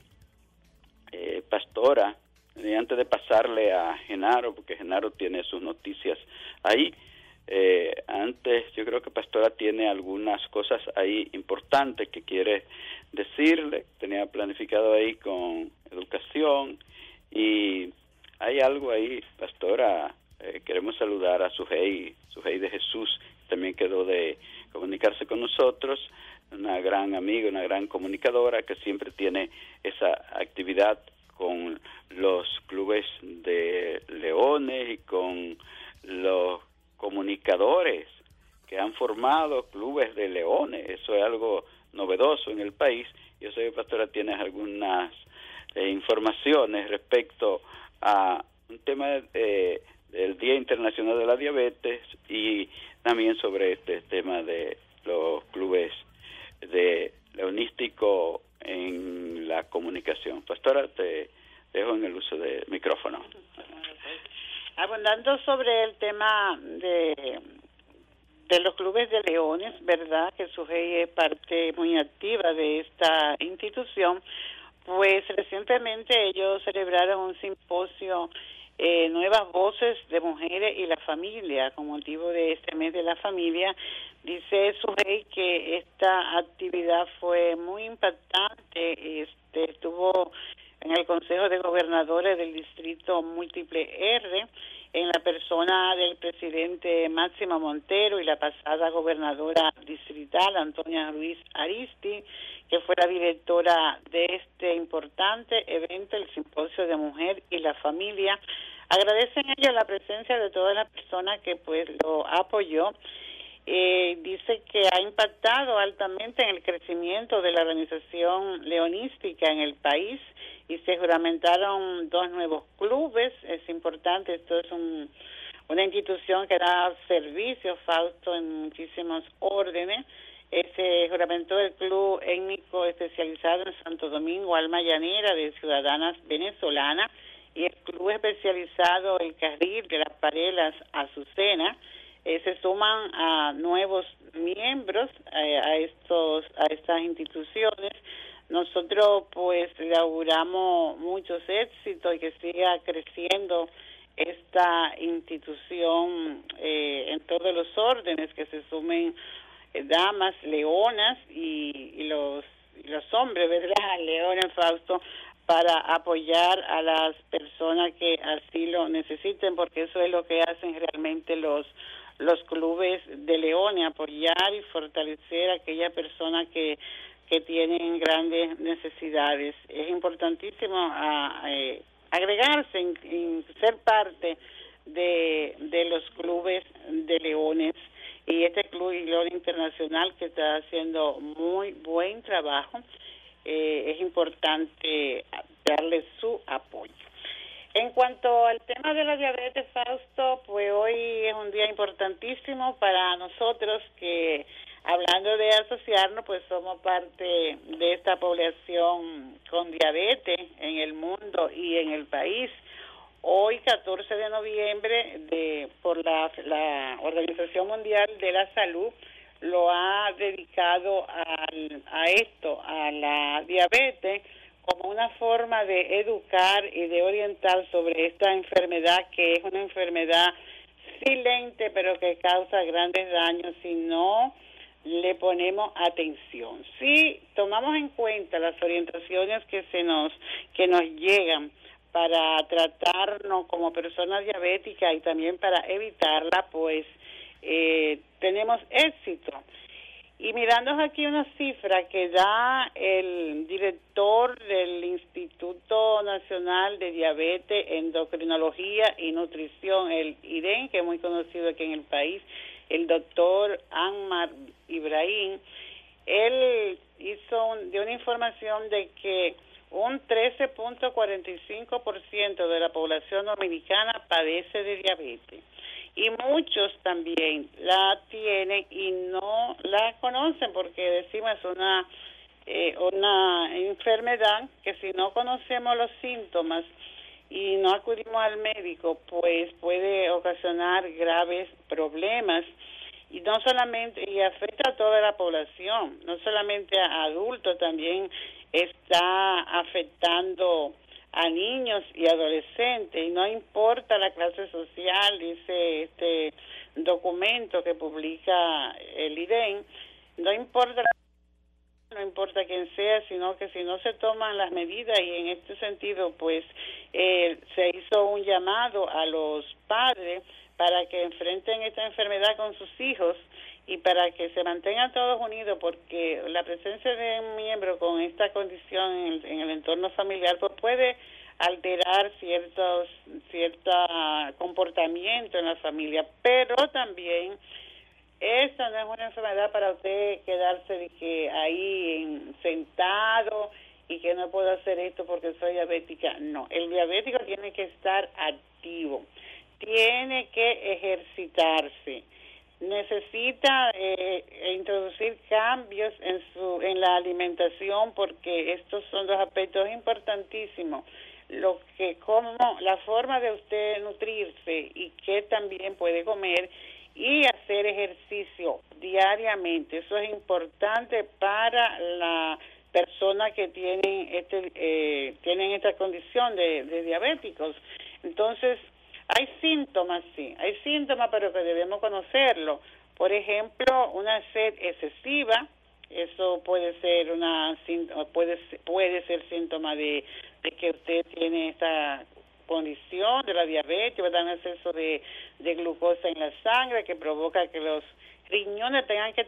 [1.11, 2.15] eh, Pastora,
[2.55, 6.17] y antes de pasarle a Genaro, porque Genaro tiene sus noticias
[6.63, 6.93] ahí,
[7.47, 12.65] eh, antes yo creo que Pastora tiene algunas cosas ahí importantes que quiere
[13.11, 16.77] decirle, tenía planificado ahí con educación
[17.31, 17.91] y
[18.37, 24.37] hay algo ahí, Pastora, eh, queremos saludar a Sujei, Sujei de Jesús, también quedó de
[24.71, 25.99] comunicarse con nosotros,
[26.51, 29.49] una gran amiga, una gran comunicadora que siempre tiene
[29.83, 30.99] esa actividad
[31.37, 31.79] con
[32.09, 35.57] los clubes de leones y con
[36.03, 36.61] los
[36.97, 38.07] comunicadores
[38.67, 40.89] que han formado clubes de leones.
[40.89, 43.07] Eso es algo novedoso en el país.
[43.39, 45.13] Yo que, Pastora, tienes algunas
[45.75, 47.61] eh, informaciones respecto
[48.01, 49.81] a un tema eh,
[50.11, 52.69] del Día Internacional de la Diabetes y
[53.01, 55.91] también sobre este tema de los clubes
[56.61, 60.41] de leonístico en la comunicación.
[60.43, 61.29] Pastora, te
[61.73, 63.23] dejo en el uso del micrófono.
[64.77, 67.39] Abundando sobre el tema de,
[68.47, 70.33] de los clubes de leones, ¿verdad?
[70.35, 74.21] Que SUGEI es parte muy activa de esta institución.
[74.85, 78.29] Pues recientemente ellos celebraron un simposio
[78.81, 83.17] eh, Nuevas Voces de Mujeres y la Familia con motivo de este mes de la
[83.17, 83.75] familia.
[84.23, 90.31] Dice Sujei que esta actividad fue muy impactante, este, estuvo
[90.79, 94.47] en el Consejo de Gobernadores del Distrito Múltiple R,
[94.93, 102.23] en la persona del presidente Máximo Montero y la pasada gobernadora distrital Antonia Ruiz Aristi,
[102.69, 108.39] que fue la directora de este importante evento, el Simposio de Mujer y la Familia.
[108.89, 112.91] Agradecen ella la presencia de todas las personas que pues lo apoyó
[113.71, 119.75] eh, dice que ha impactado altamente en el crecimiento de la organización leonística en el
[119.75, 120.19] país
[120.67, 123.31] y se juramentaron dos nuevos clubes.
[123.43, 125.07] Es importante, esto es un,
[125.67, 130.03] una institución que da servicios, Fausto, en muchísimos órdenes.
[130.51, 137.11] Eh, se juramentó el Club Étnico Especializado en Santo Domingo, Alma Llanera, de Ciudadanas Venezolanas,
[137.53, 141.77] y el Club Especializado El Carril de las Parelas Azucena
[142.29, 147.91] eh, se suman a nuevos miembros eh, a estos a estas instituciones.
[148.49, 153.67] Nosotros pues le auguramos muchos éxitos y que siga creciendo
[154.15, 159.15] esta institución eh, en todos los órdenes que se sumen
[159.85, 162.43] damas leonas y, y los
[163.13, 165.01] hombres verdad leones Fausto
[165.47, 170.79] para apoyar a las personas que así lo necesiten porque eso es lo que hacen
[170.79, 171.65] realmente los
[172.19, 176.77] los clubes de León apoyar y fortalecer a aquella persona que,
[177.29, 179.55] que tienen grandes necesidades.
[179.67, 184.37] Es importantísimo a, eh, agregarse, en, ser parte
[184.85, 187.75] de, de los clubes de leones
[188.25, 192.79] y este club León Internacional que está haciendo muy buen trabajo.
[193.45, 195.25] Eh, es importante
[195.65, 197.08] darle su apoyo.
[197.99, 203.83] Cuanto al tema de la diabetes, Fausto, pues hoy es un día importantísimo para nosotros
[203.97, 204.45] que,
[204.85, 211.75] hablando de asociarnos, pues somos parte de esta población con diabetes en el mundo y
[211.75, 212.49] en el país.
[213.21, 218.93] Hoy, 14 de noviembre, de, por la, la Organización Mundial de la Salud,
[219.41, 224.21] lo ha dedicado a esto, a la diabetes,
[224.69, 230.27] como una forma de educar y de orientar sobre esta enfermedad que es una enfermedad
[231.03, 234.33] silente pero que causa grandes daños si no
[234.85, 236.63] le ponemos atención.
[236.79, 240.11] Si tomamos en cuenta las orientaciones que se nos
[240.53, 241.51] que nos llegan
[241.91, 246.85] para tratarnos como personas diabéticas y también para evitarla, pues
[247.41, 249.31] eh, tenemos éxito.
[250.21, 258.95] Y mirando aquí una cifra que da el director del Instituto Nacional de Diabetes, Endocrinología
[258.97, 262.21] y Nutrición, el IDEN, que es muy conocido aquí en el país,
[262.67, 264.27] el doctor Anmar
[264.67, 265.39] Ibrahim,
[266.05, 269.37] él hizo dio una información de que
[269.71, 275.45] un 13.45% de la población dominicana padece de diabetes
[275.95, 281.87] y muchos también la tienen y no la conocen porque decimos es una
[282.51, 286.65] eh, una enfermedad que si no conocemos los síntomas
[287.29, 292.43] y no acudimos al médico, pues puede ocasionar graves problemas.
[293.11, 298.09] Y no solamente y afecta a toda la población, no solamente a adultos, también
[298.51, 300.73] está afectando
[301.11, 306.33] a niños y adolescentes y no importa la clase social, dice este
[306.75, 309.65] documento que publica el IDEN,
[310.17, 310.83] no importa
[311.91, 315.55] no importa quién sea, sino que si no se toman las medidas y en este
[315.57, 316.45] sentido pues
[316.93, 320.21] eh, se hizo un llamado a los padres
[320.55, 323.17] para que enfrenten esta enfermedad con sus hijos
[323.69, 328.33] y para que se mantengan todos unidos porque la presencia de un miembro con esta
[328.33, 330.97] condición en el, entorno familiar pues puede
[331.37, 332.89] alterar ciertos
[333.29, 333.71] cierto
[334.39, 337.37] comportamiento en la familia, pero también
[338.19, 343.51] esta no es una enfermedad para usted quedarse de que ahí sentado
[343.87, 346.17] y que no puedo hacer esto porque soy diabética.
[346.19, 349.05] No, el diabético tiene que estar activo,
[349.59, 352.03] tiene que ejercitarse,
[352.59, 360.83] necesita eh, introducir cambios en su en la alimentación porque estos son dos aspectos importantísimos
[361.29, 366.49] lo que como la forma de usted nutrirse y qué también puede comer
[366.95, 369.77] y hacer ejercicio diariamente.
[369.77, 372.39] Eso es importante para la
[372.71, 377.55] persona que tienen este eh, tienen esta condición de, de diabéticos.
[378.03, 378.59] Entonces,
[379.09, 382.61] hay síntomas, sí, hay síntomas, pero que debemos conocerlo.
[382.95, 385.47] Por ejemplo, una sed excesiva,
[385.89, 387.57] eso puede ser una
[388.13, 390.05] puede puede ser síntoma de,
[390.59, 392.03] que usted tiene esta
[392.45, 395.01] condición de la diabetes, a un exceso de,
[395.39, 397.83] de glucosa en la sangre que provoca que los
[398.29, 399.25] riñones tengan que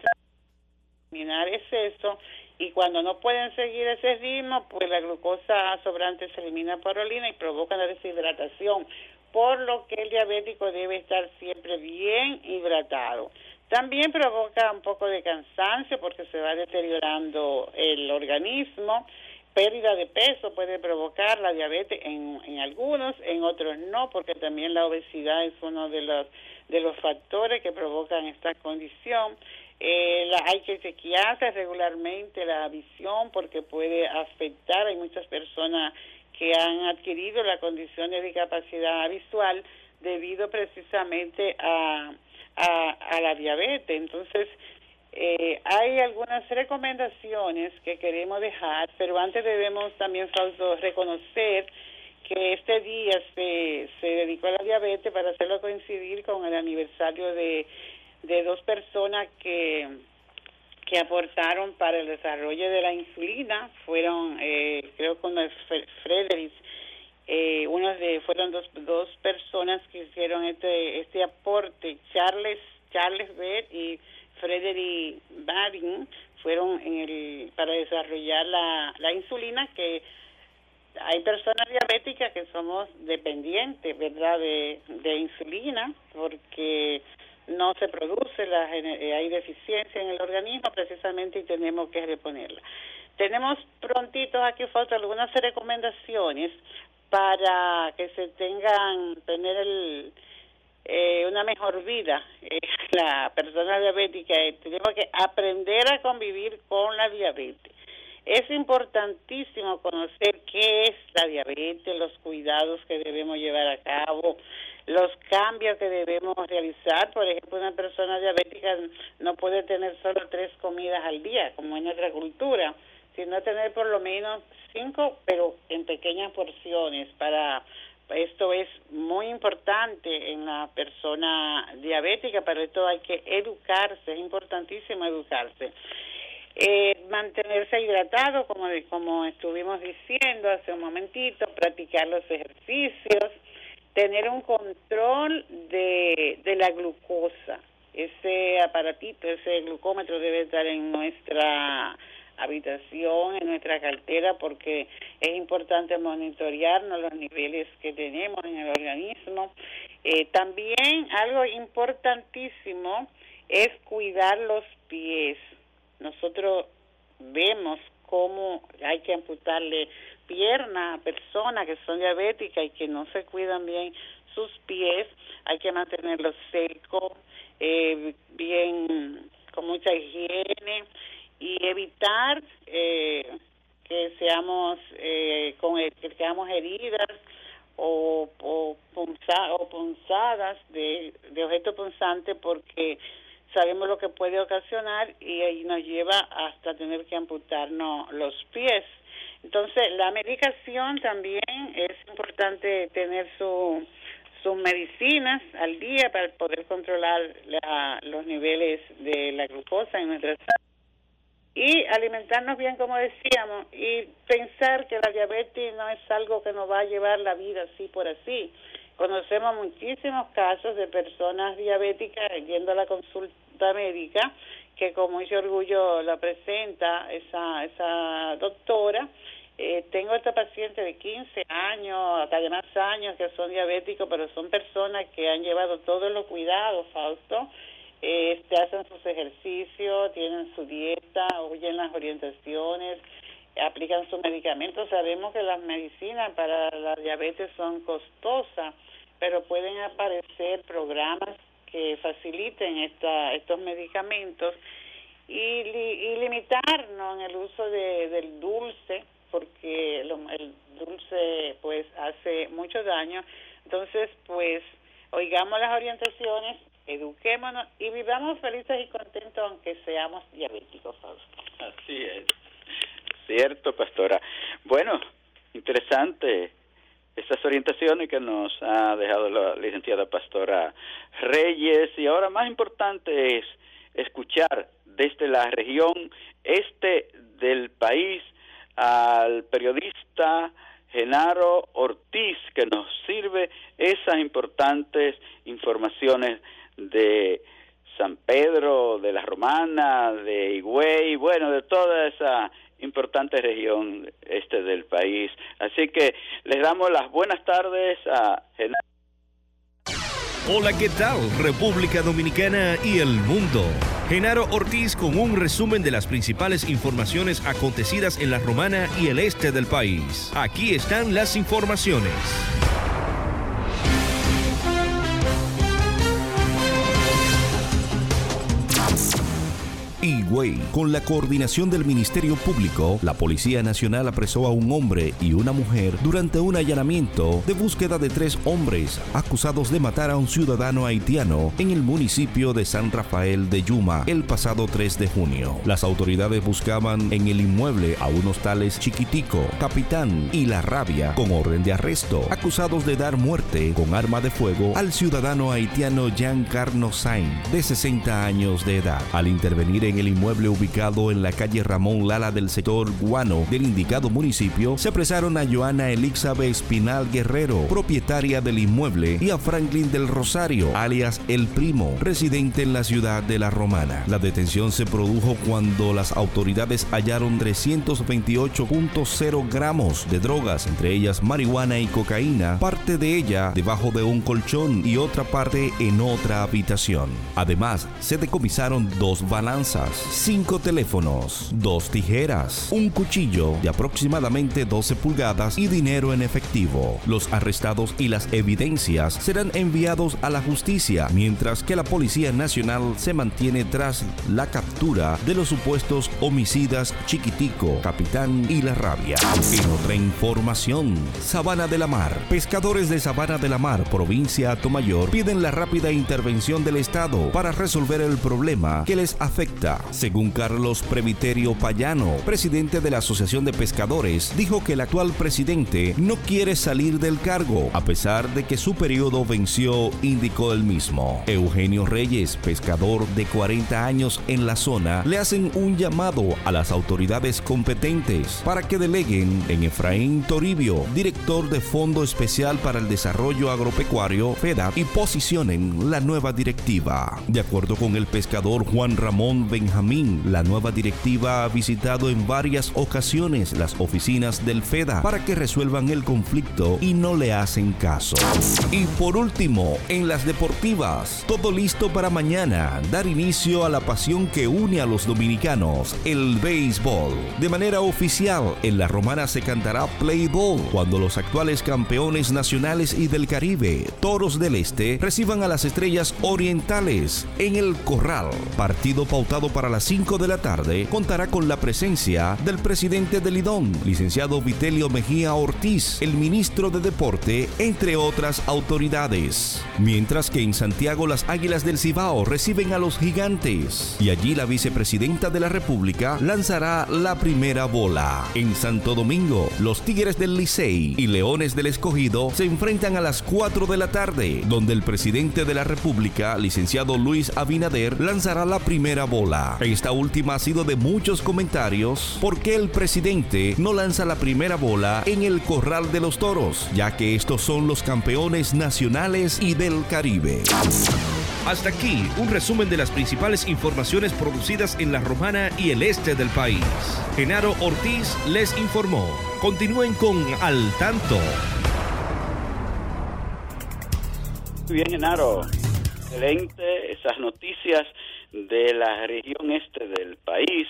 [1.11, 2.19] eliminar exceso.
[2.59, 7.27] Y cuando no pueden seguir ese ritmo, pues la glucosa sobrante se elimina por orina
[7.29, 8.85] y provoca la deshidratación,
[9.31, 13.31] por lo que el diabético debe estar siempre bien hidratado.
[13.69, 19.05] También provoca un poco de cansancio porque se va deteriorando el organismo
[19.53, 24.73] pérdida de peso puede provocar la diabetes en, en algunos, en otros no, porque también
[24.73, 26.27] la obesidad es uno de los
[26.69, 29.35] de los factores que provocan esta condición.
[29.77, 34.87] Eh, la, hay que chequearse regularmente la visión porque puede afectar.
[34.87, 35.93] Hay muchas personas
[36.41, 39.63] que han adquirido la condición de discapacidad visual
[39.99, 42.11] debido precisamente a,
[42.55, 43.95] a, a la diabetes.
[43.95, 44.47] Entonces,
[45.11, 51.67] eh, hay algunas recomendaciones que queremos dejar, pero antes debemos también, Fausto, reconocer
[52.27, 57.35] que este día se, se dedicó a la diabetes para hacerlo coincidir con el aniversario
[57.35, 57.67] de,
[58.23, 59.87] de dos personas que,
[60.85, 63.69] que aportaron para el desarrollo de la insulina.
[63.85, 65.17] Fueron, eh, creo,
[66.03, 66.51] Frederick,
[67.27, 72.59] eh, unos de, fueron dos, dos personas que hicieron este, este aporte, Charles,
[72.91, 73.99] Charles Bett y
[74.39, 76.07] Frederick Badin
[76.41, 80.01] fueron en el, para desarrollar la, la insulina que
[80.99, 87.01] hay personas diabéticas que somos dependientes, ¿verdad?, de, de insulina porque
[87.51, 92.61] no se produce, la, eh, hay deficiencia en el organismo precisamente y tenemos que reponerla.
[93.17, 96.51] Tenemos prontitos aquí falta algunas recomendaciones
[97.09, 100.13] para que se tengan, tener el,
[100.85, 102.23] eh, una mejor vida.
[102.41, 102.59] Eh,
[102.91, 107.73] la persona diabética eh, tenemos que aprender a convivir con la diabetes.
[108.25, 114.37] Es importantísimo conocer qué es la diabetes, los cuidados que debemos llevar a cabo,
[114.91, 117.11] los cambios que debemos realizar.
[117.11, 118.77] Por ejemplo, una persona diabética
[119.19, 122.73] no puede tener solo tres comidas al día, como en nuestra cultura,
[123.15, 124.41] sino tener por lo menos
[124.73, 127.63] cinco, pero en pequeñas porciones para
[128.09, 135.05] esto es muy importante en la persona diabética, pero esto hay que educarse, es importantísimo
[135.05, 135.71] educarse.
[136.55, 143.31] Eh, mantenerse hidratado, como, como estuvimos diciendo hace un momentito, practicar los ejercicios,
[143.93, 147.59] tener un control de, de la glucosa.
[147.93, 151.97] Ese aparatito, ese glucómetro debe estar en nuestra
[152.37, 154.87] habitación, en nuestra cartera, porque
[155.19, 159.53] es importante monitorearnos los niveles que tenemos en el organismo.
[160.03, 163.07] Eh, también algo importantísimo
[163.49, 165.37] es cuidar los pies.
[165.99, 166.65] Nosotros
[167.19, 167.79] vemos
[168.11, 169.87] cómo hay que amputarle
[170.27, 173.93] pierna a personas que son diabéticas y que no se cuidan bien
[174.35, 175.07] sus pies,
[175.45, 177.13] hay que mantenerlos secos,
[177.59, 180.83] eh, bien con mucha higiene
[181.39, 183.37] y evitar eh,
[183.85, 187.17] que seamos eh, con que heridas
[187.77, 188.77] o, o,
[189.69, 192.99] punzadas de, de objeto punzante porque
[193.53, 198.83] sabemos lo que puede ocasionar y ahí nos lleva hasta tener que amputarnos los pies.
[199.43, 201.41] Entonces, la medicación también
[201.75, 203.85] es importante tener su,
[204.43, 207.21] sus medicinas al día para poder controlar
[208.03, 210.71] los niveles de la glucosa en nuestra sangre
[211.53, 216.69] y alimentarnos bien como decíamos y pensar que la diabetes no es algo que nos
[216.69, 218.53] va a llevar la vida así por así.
[219.01, 224.31] Conocemos muchísimos casos de personas diabéticas yendo a la consulta médica
[224.75, 229.07] que con mucho orgullo la presenta esa, esa doctora.
[229.57, 234.29] Eh, tengo esta paciente de 15 años, hasta de más años, que son diabéticos, pero
[234.35, 237.49] son personas que han llevado todos los cuidados, Fausto,
[238.03, 242.99] este, hacen sus ejercicios, tienen su dieta, oyen las orientaciones,
[243.59, 244.89] aplican sus medicamentos.
[244.89, 248.73] Sabemos que las medicinas para la diabetes son costosas,
[249.19, 251.35] pero pueden aparecer programas
[251.67, 254.53] que faciliten esta, estos medicamentos
[255.27, 262.83] y, y limitarnos en el uso de, del dulce, porque el dulce pues hace mucho
[262.83, 263.23] daño.
[263.63, 264.63] Entonces, pues,
[265.11, 270.95] oigamos las orientaciones eduquémonos y vivamos felices y contentos aunque seamos diabéticos.
[271.59, 272.40] Así es.
[273.33, 274.19] Cierto, pastora.
[274.65, 274.99] Bueno,
[275.53, 276.51] interesante
[277.15, 280.73] estas orientaciones que nos ha dejado la licenciada pastora
[281.21, 283.45] Reyes y ahora más importante es
[283.93, 286.11] escuchar desde la región
[286.43, 287.07] este
[287.39, 288.21] del país
[288.75, 290.51] al periodista
[290.89, 295.15] Genaro Ortiz que nos sirve esas importantes
[295.45, 296.41] informaciones
[296.75, 297.41] de
[297.97, 302.51] San Pedro, de la Romana, de Higüey, bueno, de toda esa
[302.81, 305.31] importante región este del país.
[305.59, 306.13] Así que
[306.43, 308.43] les damos las buenas tardes a
[310.49, 311.17] Hola, ¿qué tal?
[311.39, 313.63] República Dominicana y el mundo.
[314.09, 319.19] Genaro Ortiz con un resumen de las principales informaciones acontecidas en la Romana y el
[319.19, 320.31] este del país.
[320.35, 322.11] Aquí están las informaciones.
[330.71, 335.51] Con la coordinación del Ministerio Público, la Policía Nacional apresó a un hombre y una
[335.51, 340.85] mujer durante un allanamiento de búsqueda de tres hombres acusados de matar a un ciudadano
[340.85, 345.59] haitiano en el municipio de San Rafael de Yuma el pasado 3 de junio.
[345.65, 351.31] Las autoridades buscaban en el inmueble a unos tales Chiquitico, Capitán y La Rabia con
[351.31, 356.45] orden de arresto, acusados de dar muerte con arma de fuego al ciudadano haitiano Jean
[356.45, 359.01] Carno Sain, de 60 años de edad.
[359.11, 363.45] Al intervenir en en el inmueble ubicado en la calle Ramón Lala del sector Guano
[363.49, 369.37] del indicado municipio, se apresaron a Joana Elizabeth Espinal Guerrero, propietaria del inmueble, y a
[369.37, 374.03] Franklin del Rosario, alias El Primo, residente en la ciudad de La Romana.
[374.07, 381.79] La detención se produjo cuando las autoridades hallaron 328.0 gramos de drogas, entre ellas marihuana
[381.79, 387.09] y cocaína, parte de ella debajo de un colchón y otra parte en otra habitación.
[387.35, 395.57] Además, se decomisaron dos balanzas cinco teléfonos, dos tijeras, un cuchillo de aproximadamente 12 pulgadas
[395.57, 396.99] y dinero en efectivo.
[397.05, 402.95] Los arrestados y las evidencias serán enviados a la justicia, mientras que la Policía Nacional
[402.97, 409.15] se mantiene tras la captura de los supuestos homicidas Chiquitico, Capitán y La Rabia.
[409.53, 412.17] En otra información, Sabana de la Mar.
[412.29, 417.51] Pescadores de Sabana de la Mar, provincia Tomayor, piden la rápida intervención del Estado para
[417.51, 423.53] resolver el problema que les afecta según Carlos Previterio Payano, presidente de la Asociación de
[423.53, 428.57] Pescadores, dijo que el actual presidente no quiere salir del cargo, a pesar de que
[428.57, 431.23] su periodo venció, indicó el mismo.
[431.27, 436.71] Eugenio Reyes, pescador de 40 años en la zona, le hacen un llamado a las
[436.71, 443.51] autoridades competentes para que deleguen en Efraín Toribio, director de Fondo Especial para el Desarrollo
[443.51, 447.21] Agropecuario, FEDA, y posicionen la nueva directiva.
[447.27, 449.80] De acuerdo con el pescador Juan Ramón Benjamín.
[449.81, 455.89] La nueva directiva ha visitado en varias ocasiones las oficinas del FEDA para que resuelvan
[455.89, 458.15] el conflicto y no le hacen caso.
[458.71, 464.27] Y por último, en las deportivas, todo listo para mañana, dar inicio a la pasión
[464.27, 467.13] que une a los dominicanos, el béisbol.
[467.39, 472.93] De manera oficial, en la romana se cantará Play Ball cuando los actuales campeones nacionales
[472.93, 479.05] y del Caribe, Toros del Este, reciban a las estrellas orientales en el Corral, partido
[479.05, 483.71] pautado para las 5 de la tarde contará con la presencia del presidente del IDON,
[483.85, 489.61] licenciado Vitelio Mejía Ortiz, el ministro de Deporte, entre otras autoridades.
[489.79, 494.45] Mientras que en Santiago las Águilas del Cibao reciben a los gigantes y allí la
[494.45, 498.25] vicepresidenta de la República lanzará la primera bola.
[498.35, 503.21] En Santo Domingo, los Tigres del Licey y Leones del Escogido se enfrentan a las
[503.21, 508.59] 4 de la tarde, donde el presidente de la República, licenciado Luis Abinader, lanzará la
[508.59, 509.57] primera bola.
[509.61, 515.03] Esta última ha sido de muchos comentarios porque el presidente no lanza la primera bola
[515.05, 519.85] en el Corral de los Toros, ya que estos son los campeones nacionales y del
[519.87, 520.41] Caribe.
[521.45, 526.15] Hasta aquí un resumen de las principales informaciones producidas en la Romana y el este
[526.15, 526.65] del país.
[527.15, 529.07] Genaro Ortiz les informó.
[529.41, 531.19] Continúen con Al Tanto.
[534.67, 535.43] Muy bien, Genaro.
[535.43, 537.85] Excelente esas noticias
[538.31, 540.67] de la región este del país.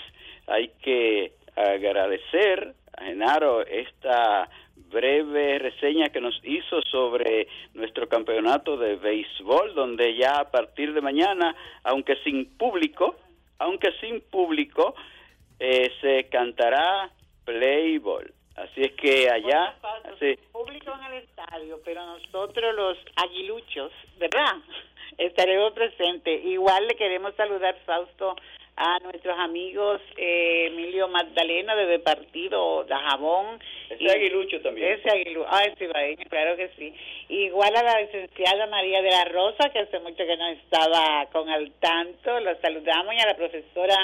[0.48, 4.50] Hay que agradecer a Genaro esta
[4.90, 11.02] breve reseña que nos hizo sobre nuestro campeonato de béisbol, donde ya a partir de
[11.02, 13.16] mañana, aunque sin público,
[13.58, 14.96] aunque sin público,
[15.60, 17.10] eh, se cantará
[17.46, 18.34] Playball.
[18.56, 19.76] Así es que allá...
[20.20, 20.38] Sí.
[20.52, 24.58] Público en el estadio, pero nosotros los aguiluchos, ¿verdad?
[25.18, 26.46] Estaremos presentes.
[26.46, 28.36] Igual le queremos saludar, Fausto,
[28.76, 33.60] a nuestros amigos eh, Emilio Magdalena de Partido de Jabón.
[33.90, 34.94] Ese aguilucho también.
[34.94, 35.88] Ese aguilucho, ah, ese
[36.28, 36.94] claro que sí.
[37.30, 41.50] Igual a la licenciada María de la Rosa, que hace mucho que no estaba con
[41.50, 43.96] al tanto, los saludamos, y a la profesora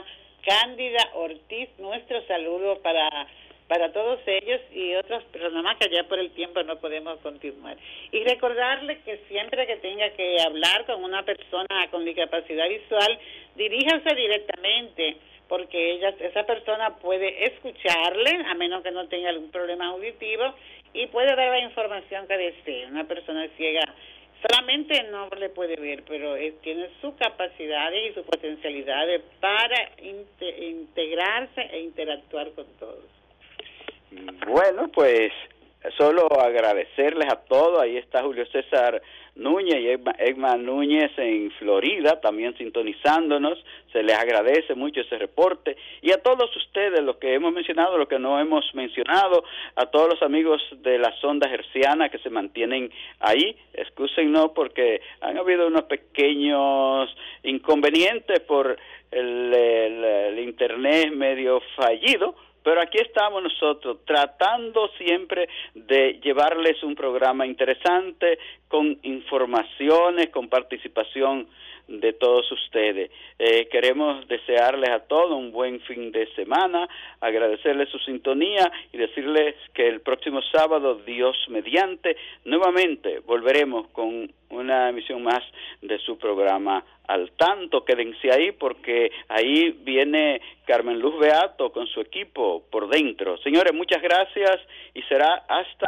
[0.46, 3.28] Cándida Ortiz, nuestro saludo para
[3.68, 7.78] para todos ellos y otras personas más que ya por el tiempo no podemos continuar.
[8.12, 13.20] Y recordarle que siempre que tenga que hablar con una persona con discapacidad visual,
[13.56, 19.88] diríjanse directamente porque ella, esa persona puede escucharle, a menos que no tenga algún problema
[19.88, 20.54] auditivo,
[20.94, 22.88] y puede dar la información que desee.
[22.88, 23.82] Una persona ciega
[24.42, 31.80] solamente no le puede ver, pero tiene sus capacidades y sus potencialidades para integrarse e
[31.82, 33.17] interactuar con todos.
[34.48, 35.34] Bueno, pues
[35.98, 37.82] solo agradecerles a todos.
[37.82, 39.02] Ahí está Julio César
[39.36, 43.62] Núñez y Egma, Núñez en Florida, también sintonizándonos.
[43.92, 45.76] Se les agradece mucho ese reporte.
[46.02, 49.44] Y a todos ustedes, los que hemos mencionado, los que no hemos mencionado,
[49.76, 52.90] a todos los amigos de la sonda herciana que se mantienen
[53.20, 58.78] ahí, excúsennos porque han habido unos pequeños inconvenientes por
[59.12, 62.36] el internet medio fallido
[62.68, 68.38] pero aquí estamos nosotros tratando siempre de llevarles un programa interesante
[68.68, 71.48] con informaciones, con participación
[71.88, 73.12] de todos ustedes.
[73.40, 76.88] Eh, queremos desearles a todos un buen fin de semana,
[77.22, 84.90] agradecerles su sintonía y decirles que el próximo sábado, Dios mediante, nuevamente volveremos con una
[84.90, 85.44] emisión más
[85.82, 87.84] de su programa al tanto.
[87.86, 93.38] Quédense ahí porque ahí viene Carmen Luz Beato con su equipo por dentro.
[93.38, 94.60] Señores, muchas gracias
[94.94, 95.88] y será hasta.